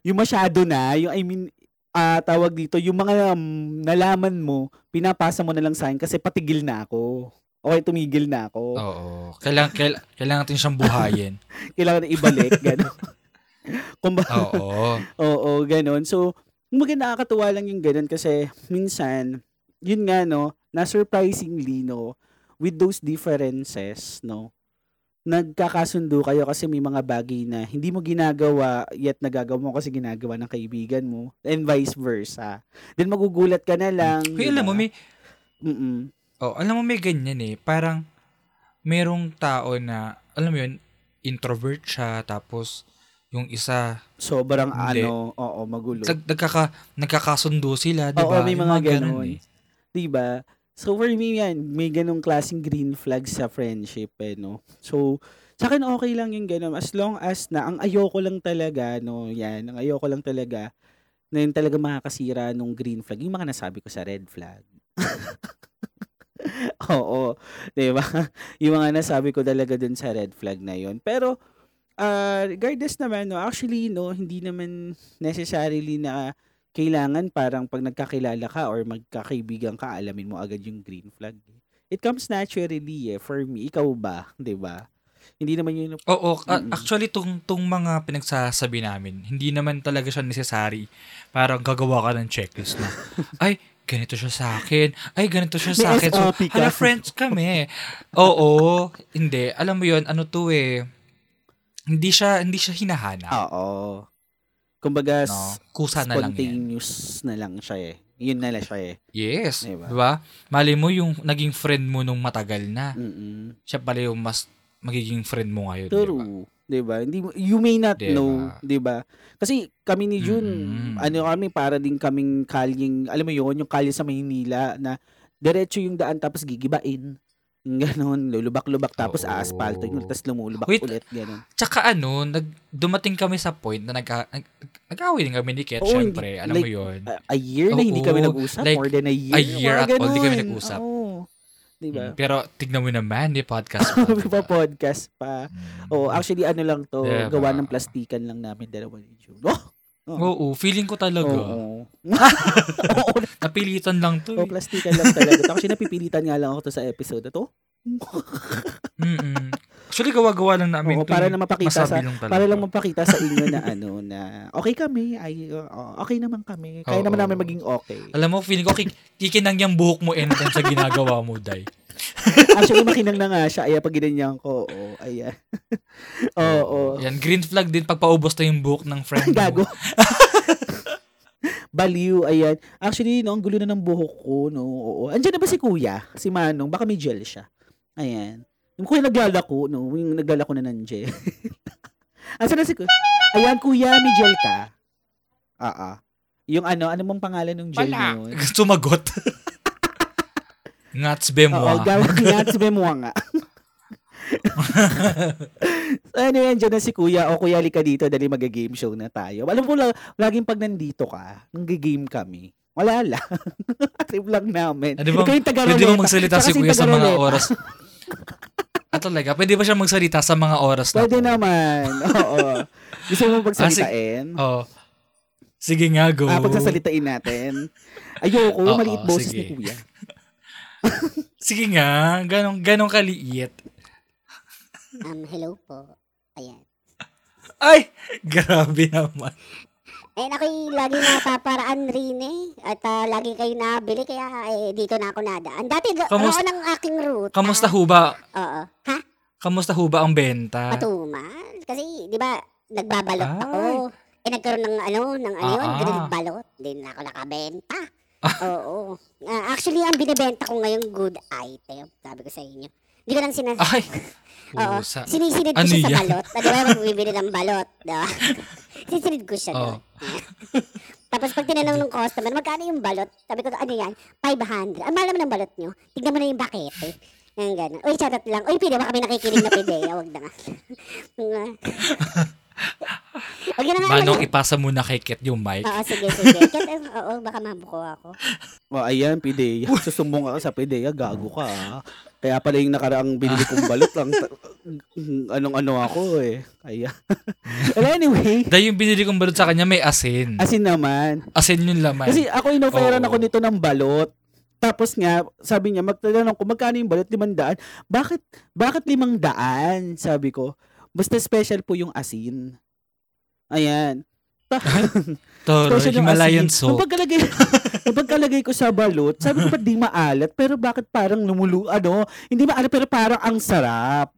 [0.00, 1.42] yung masyado na, yung I mean
[1.90, 3.42] ah tawag dito, yung mga um,
[3.82, 7.28] nalaman mo, pinapasa mo na lang sa akin kasi patigil na ako.
[7.60, 8.62] Okay, tumigil na ako.
[8.72, 9.06] Oo.
[9.36, 11.34] Kailangan, kailangan, kailangan natin siyang buhayin.
[11.76, 12.96] Kailangan ibalik, gano'n.
[14.00, 14.96] Kumbaga, Oo.
[15.24, 16.02] Oo, ganun.
[16.08, 16.32] So,
[16.72, 19.42] kumbaga nakakatuwa lang yung ganun kasi minsan,
[19.82, 22.14] yun nga, no, na surprisingly, no,
[22.56, 24.52] with those differences, no,
[25.20, 30.40] nagkakasundo kayo kasi may mga bagay na hindi mo ginagawa yet nagagawa mo kasi ginagawa
[30.40, 32.64] ng kaibigan mo and vice versa.
[32.96, 34.24] Then magugulat ka na lang.
[34.24, 34.88] Di alam mo, may,
[35.60, 36.08] Mm-mm.
[36.40, 37.60] oh, alam mo, may ganyan eh.
[37.60, 38.08] Parang,
[38.80, 40.80] merong tao na, alam mo yun,
[41.20, 42.88] introvert siya, tapos,
[43.30, 45.06] yung isa, Sobrang Hindi.
[45.06, 46.04] ano, oo, magulo.
[46.04, 46.62] nag, nagkaka,
[46.98, 48.44] nagkakasundo sila, di Oo, ba?
[48.44, 49.28] may Yung mga ganun ganun.
[49.38, 49.40] eh.
[49.94, 50.42] 'di ba?
[50.76, 54.60] So for me yan, may ganung klaseng green flag sa friendship eh, no.
[54.82, 55.18] So
[55.60, 59.28] sa akin okay lang yung ganun as long as na ang ayoko lang talaga no,
[59.30, 60.72] yan, ang ayoko lang talaga
[61.32, 64.62] na yung talaga makakasira nung green flag, yung mga nasabi ko sa red flag.
[66.90, 67.36] Oo,
[67.76, 68.02] 'di ba?
[68.62, 70.98] Yung mga nasabi ko talaga dun sa red flag na yon.
[71.00, 71.36] Pero
[72.00, 76.32] ah regardless naman no, actually no, hindi naman necessarily na
[76.72, 81.36] kailangan parang pag nagkakilala ka or magkakaibigan ka, alamin mo agad yung green flag.
[81.90, 82.78] It comes naturally
[83.10, 83.66] eh, for me.
[83.66, 84.30] Ikaw ba?
[84.38, 84.86] ba?
[85.36, 85.90] Hindi naman yun.
[86.06, 86.70] Oo, a- Mm-mm.
[86.70, 90.86] actually tung tung mga pinagsasabi namin, hindi naman talaga siya necessary.
[91.34, 92.88] Parang gagawa ka ng checklist na,
[93.44, 93.58] ay,
[93.88, 94.94] ganito siya sa akin.
[95.18, 96.10] Ay, ganito siya sa akin.
[96.14, 97.66] So, hala, friends kami.
[98.20, 99.50] Oo, hindi.
[99.58, 100.86] Alam mo yun, ano to eh,
[101.90, 103.32] hindi siya, hindi siya hinahanap.
[103.50, 104.06] Oo.
[104.78, 105.58] Kumbaga, no?
[105.74, 106.38] Kusa na lang yan.
[106.38, 106.88] spontaneous
[107.26, 107.94] na lang siya eh.
[108.20, 108.94] Yun na lang siya eh.
[109.10, 109.66] Yes.
[109.66, 109.90] Diba?
[109.90, 110.12] Diba?
[110.48, 112.94] Mali mo yung naging friend mo nung matagal na.
[112.94, 113.58] Mm-mm.
[113.66, 114.46] Siya pala yung mas
[114.80, 115.90] magiging friend mo ngayon.
[115.90, 115.98] Diba?
[116.06, 116.46] True.
[116.70, 117.02] 'Di ba?
[117.02, 118.14] Hindi you may not Diba?
[118.14, 119.02] know, 'di ba?
[119.42, 120.94] Kasi kami ni June, Mm-mm.
[121.02, 124.94] ano kami para din kaming kalyeng, alam mo 'yon, yung kalye sa Maynila na
[125.42, 127.18] diretso yung daan tapos gigibain.
[127.60, 129.28] Ganun, lulubak-lubak tapos Oo.
[129.28, 130.80] aaspalto yun, tapos lumulubak Wait.
[130.80, 131.44] ulit, ganun.
[131.52, 134.44] Tsaka ano, nag, dumating kami sa point na nagka, nag,
[134.88, 136.40] nag-away din kami ni Ket, Oo, syempre.
[136.40, 136.98] hindi- alam mo like, yun.
[137.04, 139.36] A, a year na hindi Oo, kami nag-usap, like, more than a year.
[139.36, 140.80] a year at all, di kami nag-usap.
[140.80, 141.28] Oo.
[141.80, 142.12] Diba?
[142.12, 144.04] Mm, Pero tignan mo naman, di podcast pa.
[144.16, 145.48] May pa podcast pa.
[145.48, 145.88] Mm.
[145.88, 147.28] Oh, actually ano lang to, Diba?
[147.28, 149.40] gawa ng plastikan lang namin dalawa ni June.
[149.44, 149.60] Oh,
[150.06, 151.28] Oo, feeling ko talaga.
[151.28, 151.84] Oo.
[151.84, 153.12] Oo,
[153.44, 154.32] Napilitan lang to.
[154.34, 154.48] oh, Eh.
[154.48, 155.44] plastikan lang talaga.
[155.44, 155.52] to.
[155.52, 157.52] Actually, napipilitan nga lang ako to sa episode na to.
[159.00, 159.48] Mm-mm.
[159.90, 161.10] Actually, gawa-gawa lang namin Oo, to.
[161.10, 161.32] para eh.
[161.32, 164.18] na mapakita sa lang para lang mapakita sa inyo na ano na
[164.52, 165.66] okay kami, ay uh,
[165.98, 166.84] okay naman kami.
[166.84, 167.06] Kaya Oo.
[167.06, 167.98] naman namin maging okay.
[168.12, 171.64] Alam mo, feeling ko kik- kikinang yung buhok mo anytime sa ginagawa mo, Day.
[172.58, 173.62] Actually, makinang na nga siya.
[173.64, 175.34] Ay, pag ginanyan ko, oo, ayan.
[176.40, 176.94] Oo, oo.
[177.00, 179.36] Yan, green flag din pag paubos na yung buhok ng friend mo.
[179.36, 179.64] Gago.
[181.70, 182.58] Baliw, ayan.
[182.76, 184.62] Actually, no, ang gulo na ng buhok ko, no.
[184.62, 185.02] Oo.
[185.08, 186.02] Andiyan na ba si Kuya?
[186.18, 186.68] Si Manong?
[186.68, 187.46] Baka may gel siya.
[187.94, 188.42] Ayan.
[188.74, 189.92] Yung kuya naglalako, no?
[189.92, 191.08] Yung naglalako na ng gel.
[192.36, 192.90] Asa na si Kuya?
[193.36, 194.56] Ayan, Kuya, may gel ka?
[195.60, 195.96] Ah, ah.
[196.50, 198.18] Yung ano, ano mong pangalan ng gel Wala.
[198.18, 198.32] mo?
[198.50, 199.04] Sumagot.
[200.90, 201.58] Ngats be mo.
[201.58, 203.12] Oo, gawin nga, sabi mo nga.
[206.06, 207.30] so, ano yan, dyan na si Kuya.
[207.30, 209.46] O Kuya, lika dito, dali mag-game show na tayo.
[209.46, 213.26] Alam mo, la- laging pag nandito ka, nang-game kami, wala lang.
[214.08, 214.98] Trip lang namin.
[214.98, 216.00] Pwede bang, Ikaw yung taga pwede Roleta.
[216.00, 217.44] magsalita si Kuya sa mga oras?
[218.90, 221.86] At talaga, pwede ba siya magsalita sa mga oras na Pwede naman.
[222.26, 222.66] Oo.
[223.06, 224.34] Gusto mo pagsalitain?
[224.38, 224.62] Oh.
[225.60, 226.24] Sige nga, go.
[226.24, 227.68] Ah, pagsasalitain natin.
[228.18, 229.38] Ayoko, Oo, maliit boses sige.
[229.38, 229.74] ni Kuya.
[231.40, 233.52] Sige nga, ganong, ganong kaliit.
[235.00, 235.86] Um, hello po.
[236.36, 236.60] Ayan.
[237.60, 237.92] Ay,
[238.24, 239.32] grabe naman.
[240.18, 242.40] Eh, ako'y lagi napaparaan rin eh.
[242.66, 245.64] At ah, lagi kayo nabili, kaya eh, dito na ako nadaan.
[245.64, 247.32] Dati, Kamusta- roon ang aking route.
[247.32, 248.12] Kamusta ho ba?
[248.34, 248.60] Oo.
[248.66, 248.96] Ha?
[249.40, 250.76] Kamusta ho ba ang benta?
[250.76, 251.64] Patumal?
[251.64, 252.36] Kasi, di ba,
[252.68, 253.40] nagbabalot Ay.
[253.40, 253.58] ako.
[254.20, 255.78] Eh, nagkaroon ng ano, ng ano yun, Ah, ah.
[255.80, 256.46] grilled balot.
[256.60, 257.78] Hindi na ako nakabenta.
[258.20, 259.00] Oo.
[259.24, 261.88] Ah, actually, ang binibenta ko ngayon, good item.
[262.00, 262.68] Sabi ko sa inyo.
[263.00, 263.58] Hindi ko lang sinas...
[263.58, 263.82] Ay!
[264.60, 264.82] Oo.
[264.82, 265.06] Pusa.
[265.06, 265.98] Sinisinid ko Ano siya sa yan?
[266.04, 266.24] balot.
[266.26, 267.68] Ah, Di ba, magbibili ng balot.
[267.80, 268.04] Di ba?
[268.90, 269.62] Sinisinid ko siya Oo.
[269.62, 269.78] doon.
[271.12, 273.10] Tapos pag tinanong ng customer, magkano yung balot?
[273.24, 273.92] Sabi ko, ano yan?
[274.20, 274.84] 500.
[274.84, 275.70] Ang mahal naman ng balot nyo.
[275.90, 276.94] Tignan mo na yung bakit eh.
[277.38, 277.82] Yung gano'n.
[277.86, 278.42] Uy, charot lang.
[278.44, 279.76] Uy, pide, baka may nakikinig na pide.
[279.86, 280.30] Huwag na nga.
[282.60, 283.88] Na nga.
[284.00, 285.64] Manong ipasa muna kay Ket yung mic.
[285.64, 286.40] Oo, sige, sige.
[286.52, 288.08] Kat, eh, oo, baka mabuko ako.
[288.72, 289.68] Oh, ayan, Pidea.
[289.80, 290.92] Susumbong ako sa Pidea.
[290.94, 291.80] Gago ka, ah.
[292.20, 294.08] Kaya pala yung nakaraang binili kong balot lang.
[295.32, 296.44] Anong-ano ako, eh.
[296.60, 296.92] Kaya.
[297.76, 298.44] Well, anyway.
[298.44, 300.36] Dahil yung binili kong balot sa kanya may asin.
[300.36, 301.24] Asin naman.
[301.32, 302.08] Asin yung laman.
[302.08, 303.08] Kasi ako inoferan Oo.
[303.08, 304.12] ako nito ng balot.
[304.60, 307.08] Tapos nga, sabi niya, magtatanong ko, magkano yung balot?
[307.08, 307.56] Limandaan.
[307.88, 308.20] Bakit,
[308.52, 309.96] bakit limang daan?
[309.96, 310.52] Sabi ko.
[310.90, 312.58] Basta special po yung asin.
[313.50, 314.02] Ayan.
[315.46, 316.74] Toro, Special Himalayan asin.
[316.74, 317.18] Nung pagkalagay,
[317.86, 320.30] nung pagkalagay ko sa balot, sabi ko, ba't di maalat?
[320.34, 324.10] Pero bakit parang lumulu, ano, hindi maalat, pero parang ang sarap.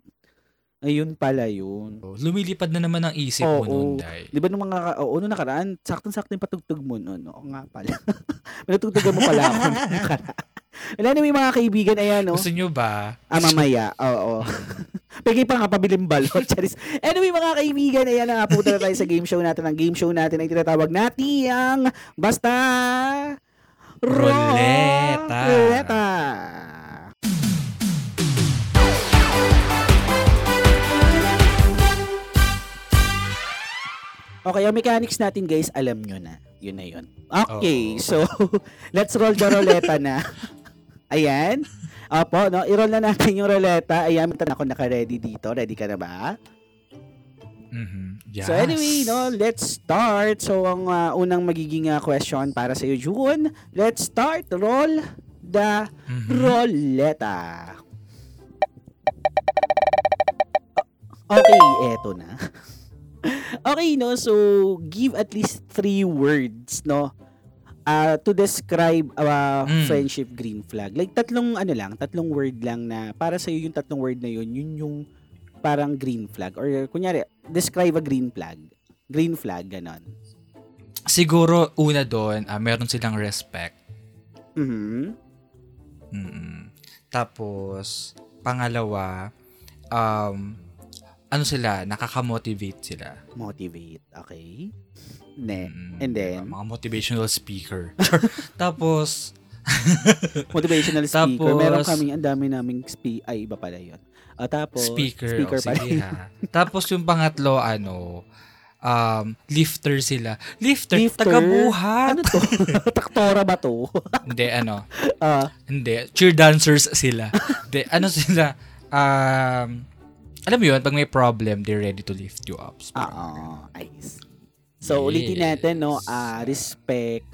[0.83, 2.03] Ayun pala yun.
[2.19, 3.69] Lumilipad na naman ang isip mo Oo.
[3.71, 4.27] noon, Day.
[4.35, 7.23] Di ba nung mga, oo, nung nakaraan, saktong-sakto yung patugtog mo noon.
[7.31, 7.95] Oo nga pala.
[8.67, 10.52] Pinatugtugan mo pala ako nung nakaraan.
[10.97, 12.37] Wala na may mga kaibigan, ayan, no?
[12.37, 13.17] Gusto nyo ba?
[13.29, 13.93] Ah, mamaya.
[14.01, 14.45] Oo.
[15.27, 16.45] Pagay pa nga pabiling balot.
[16.51, 16.77] Charis.
[17.05, 19.69] Anyway, mga kaibigan, ayan na nga na tayo sa game show natin.
[19.69, 21.25] Ang game show natin ay tinatawag natin
[22.17, 22.51] Basta...
[24.03, 25.39] Roleta.
[25.47, 26.07] Roleta.
[34.43, 36.43] Okay, ang mechanics natin guys, alam nyo na.
[36.59, 37.07] Yun na yun.
[37.31, 38.03] Okay, Oo.
[38.03, 38.17] so
[38.97, 40.19] let's roll the roleta na.
[41.13, 41.61] Ayan.
[42.09, 42.65] Opo, no?
[42.65, 44.09] I-roll na natin yung roleta.
[44.09, 45.53] Ayan, na ako naka-ready dito.
[45.53, 46.37] Ready ka na ba?
[47.73, 48.21] Mhm.
[48.33, 48.49] Yes.
[48.49, 50.41] So anyway, no, let's start.
[50.45, 53.49] So ang uh, unang magiging uh, question para sa iyo, June.
[53.73, 54.49] Let's start.
[54.53, 55.01] Roll
[55.41, 56.29] the Mhm.
[56.37, 57.37] roleta.
[61.33, 62.29] Okay, eto na.
[63.73, 64.33] okay, no, so
[64.85, 67.17] give at least three words, no,
[67.87, 69.87] uh, to describe uh, Mm.
[69.87, 70.95] friendship green flag.
[70.95, 74.49] Like tatlong ano lang, tatlong word lang na para sa yung tatlong word na yun,
[74.51, 74.97] yun yung
[75.63, 78.59] parang green flag or kunyari describe a green flag.
[79.07, 80.03] Green flag ganon.
[81.03, 83.75] Siguro, una doon, ah, meron silang respect.
[84.55, 85.19] Mhm.
[86.15, 86.61] mm
[87.13, 89.29] Tapos, pangalawa,
[89.93, 90.57] um,
[91.33, 93.17] ano sila, nakaka-motivate sila.
[93.33, 94.69] Motivate, okay?
[95.33, 95.73] Ne.
[95.73, 96.45] Mm, And then?
[96.45, 96.53] diba?
[96.53, 97.97] Mga motivational speaker.
[98.61, 99.33] Tapos,
[100.53, 101.39] Motivational speaker.
[101.49, 103.99] Tapos- Meron kami, ang dami naming spe- ay iba pala 'yon.
[104.35, 105.29] Ah, tapos speaker.
[105.29, 105.77] speaker oh, pala.
[105.79, 106.27] sige ha.
[106.51, 108.27] Tapos yung pangatlo, ano,
[108.83, 110.35] um, lifter sila.
[110.59, 111.31] Lifter, Lifter?
[111.31, 112.19] taga-buhat.
[112.19, 112.39] ano to?
[112.99, 113.87] Taktora ba to?
[114.27, 114.89] hindi, ano,
[115.23, 116.11] Ah, hindi.
[116.11, 117.31] Cheer dancers sila.
[117.69, 118.59] hindi, ano sila,
[118.91, 119.69] um,
[120.43, 122.79] alam mo yun, pag may problem, they're ready to lift you up.
[122.93, 123.27] oo.
[123.73, 124.19] Nice.
[124.83, 125.07] So, Yes.
[125.07, 126.03] ulitin natin, no?
[126.05, 127.27] Ah, respect,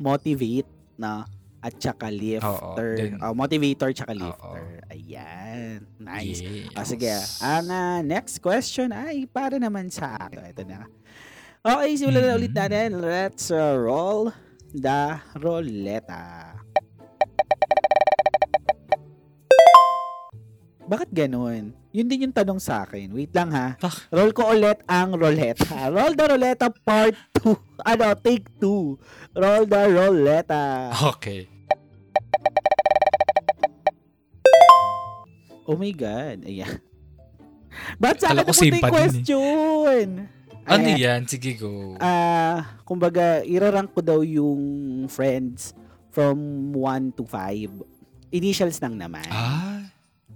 [0.00, 0.64] motivate,
[0.96, 1.28] na
[1.60, 2.96] at saka lifter.
[2.96, 4.80] then- Ah, motivator tsaka lifter.
[4.88, 5.84] Ayan.
[5.98, 6.40] Nice.
[6.40, 6.72] Yes.
[6.72, 7.12] Ah, sige.
[7.40, 10.44] Ang ah, next question ay para naman sa akin.
[10.44, 10.84] Ito na.
[11.64, 12.38] Okay, simulan na Mhm.
[12.38, 12.88] ulit natin.
[13.00, 14.28] Let's uh, roll
[14.70, 16.52] the roleta.
[20.84, 21.72] Bakit ganun?
[21.94, 23.14] Yun din yung tanong sa akin.
[23.14, 23.78] Wait lang ha.
[24.10, 25.86] Roll ko ulit ang roleta.
[25.94, 27.54] Roll the roleta part 2.
[27.86, 29.38] Ano, take 2.
[29.38, 30.90] Roll the roleta.
[31.14, 31.46] Okay.
[35.70, 36.42] Oh my God.
[36.42, 36.82] Ayan.
[38.02, 38.90] Ba't sa akin napunta yung eh.
[38.90, 40.06] question?
[40.66, 40.98] Ano Ayan.
[40.98, 41.20] yan?
[41.30, 41.94] Sige, go.
[42.02, 45.78] Ah, kumbaga, irarank ko daw yung friends
[46.10, 48.34] from 1 to 5.
[48.34, 49.28] Initials lang naman.
[49.30, 49.93] Ay.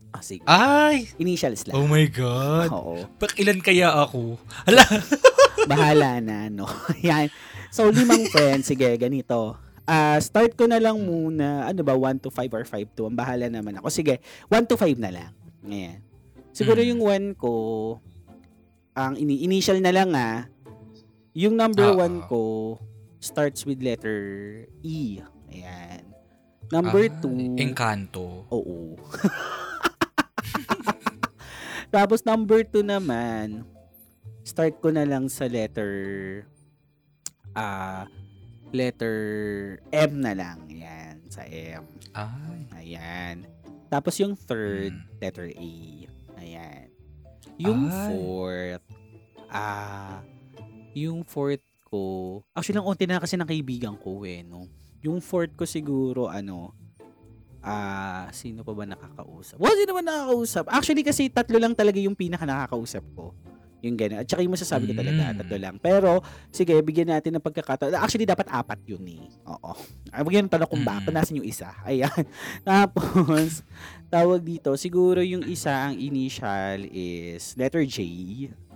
[0.09, 0.41] Ah, sige.
[0.45, 1.09] Ay!
[1.21, 1.77] Initials lang.
[1.77, 2.69] Oh my God.
[2.73, 2.95] Oo.
[3.21, 4.41] Bak ilan kaya ako?
[4.65, 4.85] Hala!
[5.71, 6.65] Bahala na, no?
[7.05, 7.29] Yan.
[7.69, 8.67] So, limang friends.
[8.67, 9.61] Sige, ganito.
[9.85, 13.05] Ah, start ko na lang muna, ano ba, 1 to 5 or 5 to.
[13.05, 13.89] Ang bahala naman ako.
[13.89, 15.31] Sige, 1 to 5 na lang.
[15.61, 16.01] Ngayon.
[16.53, 16.89] Siguro Mm.
[16.89, 17.53] yung 1 ko,
[18.93, 20.49] ang ini initial na lang ah.
[21.33, 22.01] Yung number Oo.
[22.01, 22.43] 1 ko
[23.21, 24.19] starts with letter
[24.81, 25.21] E.
[25.49, 26.03] Ayan.
[26.69, 28.49] Number Ay, 2, Encanto.
[28.49, 28.97] oo.
[31.89, 33.65] Tapos number 2 naman,
[34.45, 35.93] start ko na lang sa letter
[37.57, 38.05] ah
[38.71, 39.17] letter
[39.89, 40.69] M na lang.
[40.69, 41.85] Yan, sa M.
[42.13, 42.61] Ay.
[42.77, 43.49] Ayan.
[43.89, 45.05] Tapos yung third, Mm.
[45.17, 45.73] letter A.
[46.37, 46.87] Ayan.
[47.57, 47.97] Yung Ay.
[48.13, 48.85] fourth,
[49.49, 50.21] ah,
[50.93, 54.69] yung fourth ko, actually, lang unti na kasi ng kaibigan ko eh, no?
[55.01, 56.77] Yung fourth ko siguro, ano,
[57.69, 59.61] Ah, sino pa ba nakakausap?
[59.61, 60.65] Well, sino ba nakakausap?
[60.73, 63.37] Actually, kasi tatlo lang talaga yung pinaka nakakausap ko.
[63.79, 64.19] Yung gano'n.
[64.19, 65.37] At saka yung masasabi ko talaga, Mm.
[65.39, 65.77] tatlo lang.
[65.79, 66.19] Pero,
[66.51, 67.95] sige, bigyan natin ng pagkakataon.
[67.95, 69.23] Actually, dapat apat yun eh.
[69.47, 69.71] Oo.
[70.11, 70.89] Ay, bigyan ng tanong kung Mm.
[70.89, 71.13] bakit.
[71.15, 71.71] Nasaan yung isa?
[71.87, 72.25] Ayan.
[72.67, 73.63] Tapos,
[74.11, 78.03] tawag dito, siguro yung isa, ang initial is letter J.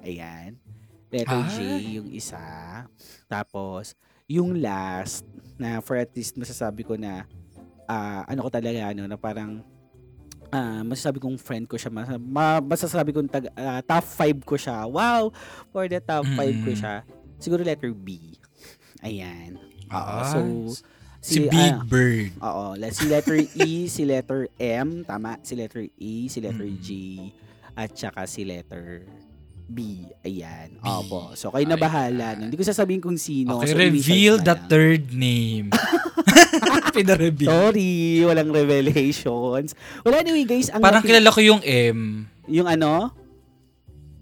[0.06, 0.60] Ayan.
[1.10, 1.98] Letter J Ay.
[1.98, 2.38] yung isa.
[3.26, 3.98] Tapos,
[4.30, 5.26] yung last,
[5.58, 7.26] na for at least masasabi ko na,
[7.92, 9.60] ah, ano ko talaga, ano, na parang,
[10.52, 14.56] ah masasabi kong friend ko siya, mas, ma, masasabi kong tag, ah, top 5 ko
[14.56, 14.88] siya.
[14.88, 15.28] Wow!
[15.72, 16.80] For the top 5 ko Mm.
[16.80, 16.94] siya.
[17.36, 18.36] Siguro letter B.
[19.04, 19.58] Ayan.
[19.92, 20.40] Ah, so,
[21.20, 22.32] si, Big ah, Bird.
[22.40, 26.80] Oo, si letter E, si letter M, tama, si letter E, si letter Mm.
[26.80, 26.88] G,
[27.76, 29.04] at saka si letter
[29.64, 29.78] B.
[30.20, 30.74] Ayan.
[30.74, 30.84] B.
[30.84, 31.32] Opo.
[31.32, 32.34] So, kayo na bahala.
[32.34, 32.44] No?
[32.44, 33.56] Hindi ko sasabihin kung sino.
[33.56, 34.66] Okay, So, reveal the lang.
[34.66, 35.66] third name.
[36.92, 37.48] Pina-reveal.
[37.48, 39.72] Sorry, walang revelations.
[40.00, 42.28] Well, anyway, guys, ang Parang kilala ko yung M.
[42.44, 43.16] yung ano?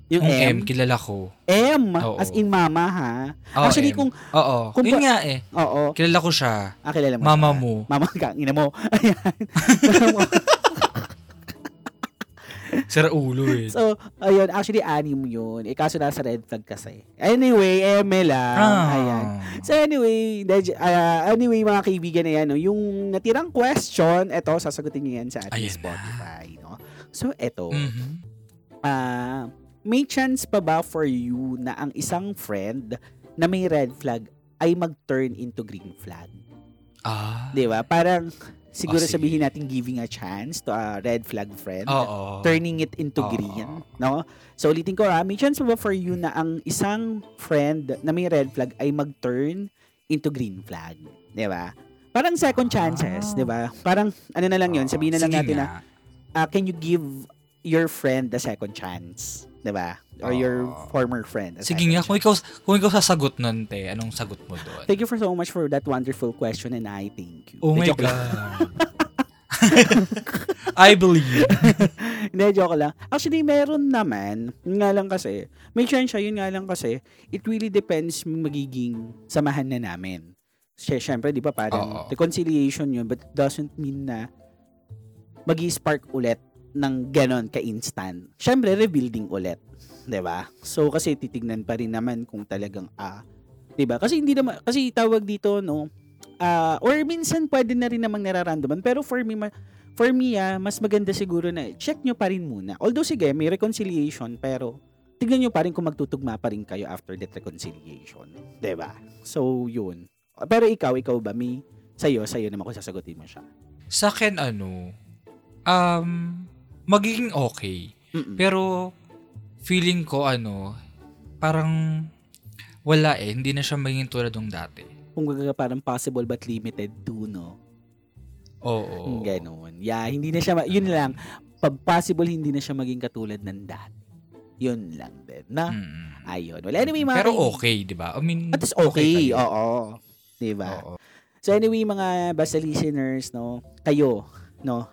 [0.07, 0.51] Yung Yung M?
[0.53, 1.31] M, kilala ko.
[1.45, 2.19] M, Oo.
[2.19, 3.13] as in mama, ha?
[3.57, 3.97] Oo, Actually, M.
[3.97, 4.71] kung, Oo.
[4.71, 5.39] kung Yun ba- nga eh.
[5.49, 6.75] oo, Kilala ko siya.
[6.77, 7.61] ah, kilala mo Mama siya.
[7.61, 7.73] mo.
[7.87, 8.71] Mama ka, ina mo.
[8.95, 9.15] Ayan.
[12.91, 13.71] Sira ulo eh.
[13.71, 15.63] so, ayun, actually, anim yun.
[15.63, 17.07] Eh, kaso nasa red flag kasi.
[17.15, 18.59] Anyway, M lang.
[18.59, 18.91] Ah.
[18.91, 19.25] Ayan.
[19.63, 20.43] So anyway,
[20.75, 22.81] ah, anyway mga kaibigan na yan, no, yung
[23.15, 25.77] natirang question, eto, sasagutin niyo yan sa ating Ayan na.
[25.79, 26.45] Spotify.
[26.59, 26.75] No?
[27.15, 28.09] So eto, Mhm.
[28.81, 29.47] ah,
[29.81, 32.99] may chance pa ba for you na ang isang friend
[33.37, 34.27] na may red flag
[34.59, 36.29] ay mag-turn into green flag?
[37.01, 37.49] Ah.
[37.53, 37.81] 'Di ba?
[37.81, 38.29] Parang
[38.71, 39.15] siguro Oh, sige.
[39.15, 41.87] sabihin natin giving a chance to a red flag friend.
[41.87, 42.41] Oo.
[42.41, 43.29] Turning it into Oo.
[43.29, 44.23] green, no?
[44.55, 48.27] So ulitin ko ha, may chance ba for you na ang isang friend na may
[48.27, 49.69] red flag ay mag-turn
[50.07, 50.95] into green flag,
[51.31, 51.75] 'di ba?
[52.11, 53.35] Parang second chances, Ah.
[53.35, 53.61] 'di ba?
[53.83, 55.79] Parang ano na lang 'yon, sabihin na lang Sige natin na nga.
[56.37, 57.03] ah, can you give
[57.63, 59.50] your friend a second chance?
[59.61, 60.01] 'Di ba?
[60.21, 60.89] Or your Oo.
[60.93, 61.57] former friend.
[61.65, 64.85] Sige nga, kung ikaw, kung ikaw sasagot nun, te, anong sagot mo doon?
[64.85, 67.61] Thank you for so much for that wonderful question and I thank you.
[67.65, 68.05] Oh Hindi, my.
[68.05, 68.69] God.
[70.77, 71.45] I believe.
[72.33, 72.93] Hindi, joke lang.
[73.09, 74.53] Actually, meron naman.
[74.65, 79.13] Yun nga lang kasi, may chance siya, yun nga lang kasi, it really depends magiging
[79.29, 80.33] samahan na namin.
[80.81, 82.09] Siyempre, di ba, parang Oo.
[82.09, 84.33] reconciliation yun, but it doesn't mean na
[85.45, 86.41] mag spark ulit
[86.75, 88.31] ng ganon ka-instant.
[88.39, 89.59] Siyempre, rebuilding ulit.
[90.23, 90.51] ba?
[90.63, 93.23] So, kasi titignan pa rin naman kung talagang, ah,
[93.79, 93.97] ba?
[93.97, 95.89] Kasi hindi naman, kasi tawag dito, no,
[96.41, 99.55] ah, or minsan pwede na rin namang nararamdaman, pero for me, ma-
[99.95, 102.77] for me, ah, mas maganda siguro na check nyo pa rin muna.
[102.81, 104.81] Although, sige, may reconciliation, pero
[105.21, 108.27] tignan nyo pa rin kung magtutugma pa rin kayo after that reconciliation.
[108.61, 108.97] ba?
[109.21, 110.09] So, yun.
[110.49, 111.61] Pero ikaw, ikaw ba, may
[112.01, 113.45] sa'yo, sa'yo naman kung sasagutin mo siya.
[113.93, 114.97] Sa akin, ano,
[115.69, 116.11] um,
[116.91, 117.95] magiging okay.
[118.11, 118.35] Mm-mm.
[118.35, 118.91] Pero,
[119.63, 120.75] feeling ko, ano,
[121.39, 122.03] parang,
[122.83, 123.31] wala eh.
[123.31, 124.83] Hindi na siya magiging tulad ng dati.
[125.11, 127.59] kung gaga parang possible but limited to, no?
[128.63, 129.21] Oo.
[129.23, 129.79] Ganon.
[129.79, 131.15] Yeah, hindi na siya, ma- yun lang,
[131.59, 133.99] pag possible, hindi na siya maging katulad ng dati.
[134.61, 135.73] Yun lang din, na?
[135.73, 136.09] Mm.
[136.29, 136.61] Ayun.
[136.63, 138.13] Well, anyway, mga Pero okay, di ba?
[138.13, 139.35] I mean, At least okay, kayo.
[139.41, 139.69] oo.
[140.37, 140.69] Diba?
[140.79, 140.93] Oo.
[141.41, 144.29] So anyway, mga basta listeners, no, kayo,
[144.61, 144.89] no,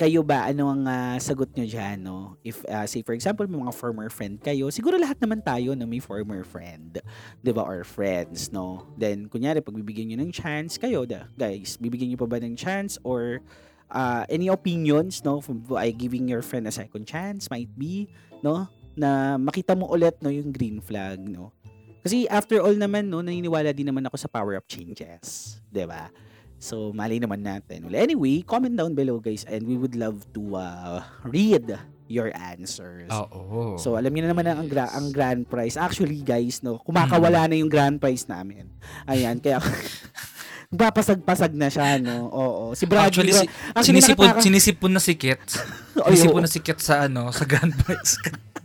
[0.00, 2.40] kayo ba, ano ang ah, sagot nyo dyan, no?
[2.40, 5.84] If, ah, say for example, may mga former friend kayo, siguro lahat naman tayo na
[5.84, 7.04] may former friend,
[7.44, 8.88] di ba, or friends, no?
[8.96, 12.56] Then, kunyari, pag bibigyan nyo ng chance, kayo, da, guys, bibigyan nyo pa ba ng
[12.56, 13.44] chance or
[13.92, 18.08] ah, any opinions, no, from I giving your friend a second chance, might be,
[18.40, 21.52] no, na makita mo ulit, no, yung green flag, no?
[22.00, 25.60] Kasi after all naman, no, naniniwala din naman ako sa power of changes.
[25.68, 26.08] 'di ba?
[26.60, 27.88] So, mali naman natin.
[27.88, 31.72] Well, anyway, comment down below, guys, and we would love to uh, read
[32.04, 33.08] your answers.
[33.08, 33.74] Oo.
[33.74, 35.74] So, alam niyo na naman ang, gra- ang grand prize.
[35.74, 38.68] Actually, guys, no, kumakawala na yung grand prize namin.
[39.08, 39.56] Ayan, kaya
[40.70, 42.28] papasag-pasag na siya, no?
[42.28, 42.62] Oo.
[42.76, 45.40] Si Brad, Actually, si, actually sinisipon, nakataka- sinisipon na si Kit.
[46.06, 48.20] Sinisipon na si Kit sa ano, sa Grand Prize.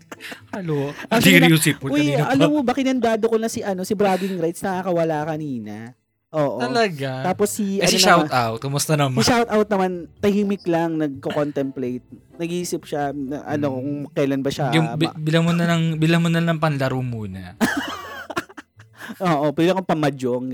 [0.53, 0.91] Halo.
[1.07, 2.53] Actually, Hindi rin yung sipon Uy, kanina alam pa.
[2.53, 5.93] mo ba, kinandado ko na si, ano, si bragging rights, nakakawala kanina.
[6.35, 6.59] Oo.
[6.59, 7.31] Talaga.
[7.31, 8.57] Tapos si, eh, si ano shout naman, out.
[8.59, 9.23] Kumusta naman?
[9.23, 12.03] Si shout out naman, tahimik lang, nagko-contemplate.
[12.35, 14.75] Nag-iisip siya, na, ano, kung kailan ba siya.
[14.75, 17.55] Yung, bi- bilang mo na ng bilang mo na ng panlaro muna.
[19.21, 20.45] Oo, pwede akong pamadyong.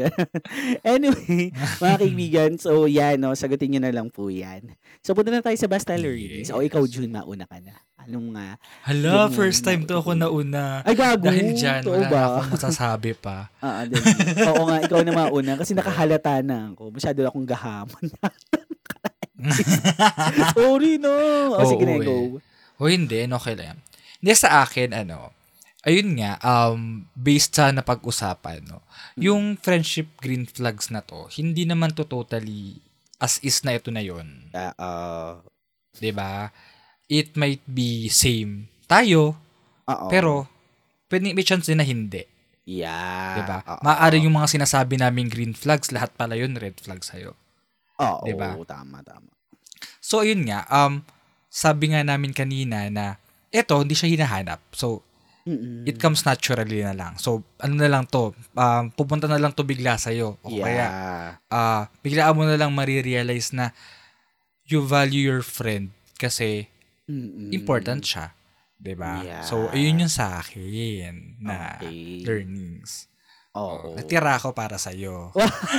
[0.87, 1.49] anyway,
[1.79, 4.75] mga kaibigan, so yan, no, sagutin nyo na lang po yan.
[5.01, 6.49] So, punta na tayo sa Basta Learnings.
[6.49, 6.55] Yes.
[6.55, 7.73] O, ikaw, June, mauna ka na.
[8.01, 8.57] Anong nga?
[8.85, 10.81] Hala, Yung- first time to ako nauna.
[10.81, 11.29] Ay, gago.
[11.29, 12.17] Dahil dyan, wala ba?
[12.17, 13.37] na akong masasabi pa.
[13.65, 14.01] Ah, din.
[14.49, 15.53] Oo nga, ikaw na mauna.
[15.53, 16.89] Kasi nakahalata na ako.
[16.97, 18.05] Masyado akong gahamon.
[20.57, 21.13] Sorry, no.
[21.57, 22.41] O, sige na, go.
[22.81, 23.77] O hindi, okay lang.
[24.21, 25.33] Hindi sa akin, ano,
[25.81, 28.81] ayun nga, um, based sa napag-usapan, no,
[29.17, 32.77] yung friendship green flags na to, hindi naman to totally
[33.21, 35.31] as is na ito na yon Ah, ah,
[35.93, 36.49] 'di ba?
[37.05, 39.37] It might be same tayo,
[39.85, 40.07] oo.
[40.09, 40.49] pero
[41.11, 42.25] pwede may chance din na hindi,
[42.65, 43.37] yeah.
[43.37, 43.61] 'di ba?
[43.85, 47.37] Maaari yung mga sinasabi naming green flags, lahat pala yun red flags sa'yo.
[48.01, 48.57] Oo, diba?
[48.65, 49.29] tama, tama.
[50.01, 51.05] So ayun nga, um
[51.51, 53.21] sabi nga namin kanina na
[53.53, 54.61] eto hindi siya hinahanap.
[54.73, 55.05] So
[55.43, 55.83] Mm-mm.
[55.89, 57.13] it comes naturally na lang.
[57.17, 60.37] So ano na lang to, um, pupunta na lang to bigla sa'yo.
[60.45, 60.63] O yeah.
[60.63, 60.85] kaya
[61.51, 63.73] ah biglaan mo na lang marirealize na
[64.69, 66.69] you value your friend kasi
[67.09, 67.51] Mm-mm.
[67.51, 68.31] important siya.
[68.81, 69.21] 'Di ba?
[69.21, 69.43] Yeah.
[69.45, 72.25] So ayun yung sa akin na Okay.
[72.25, 73.10] learnings.
[73.51, 73.99] Oo.
[73.99, 75.27] Natira ako para sa iyo.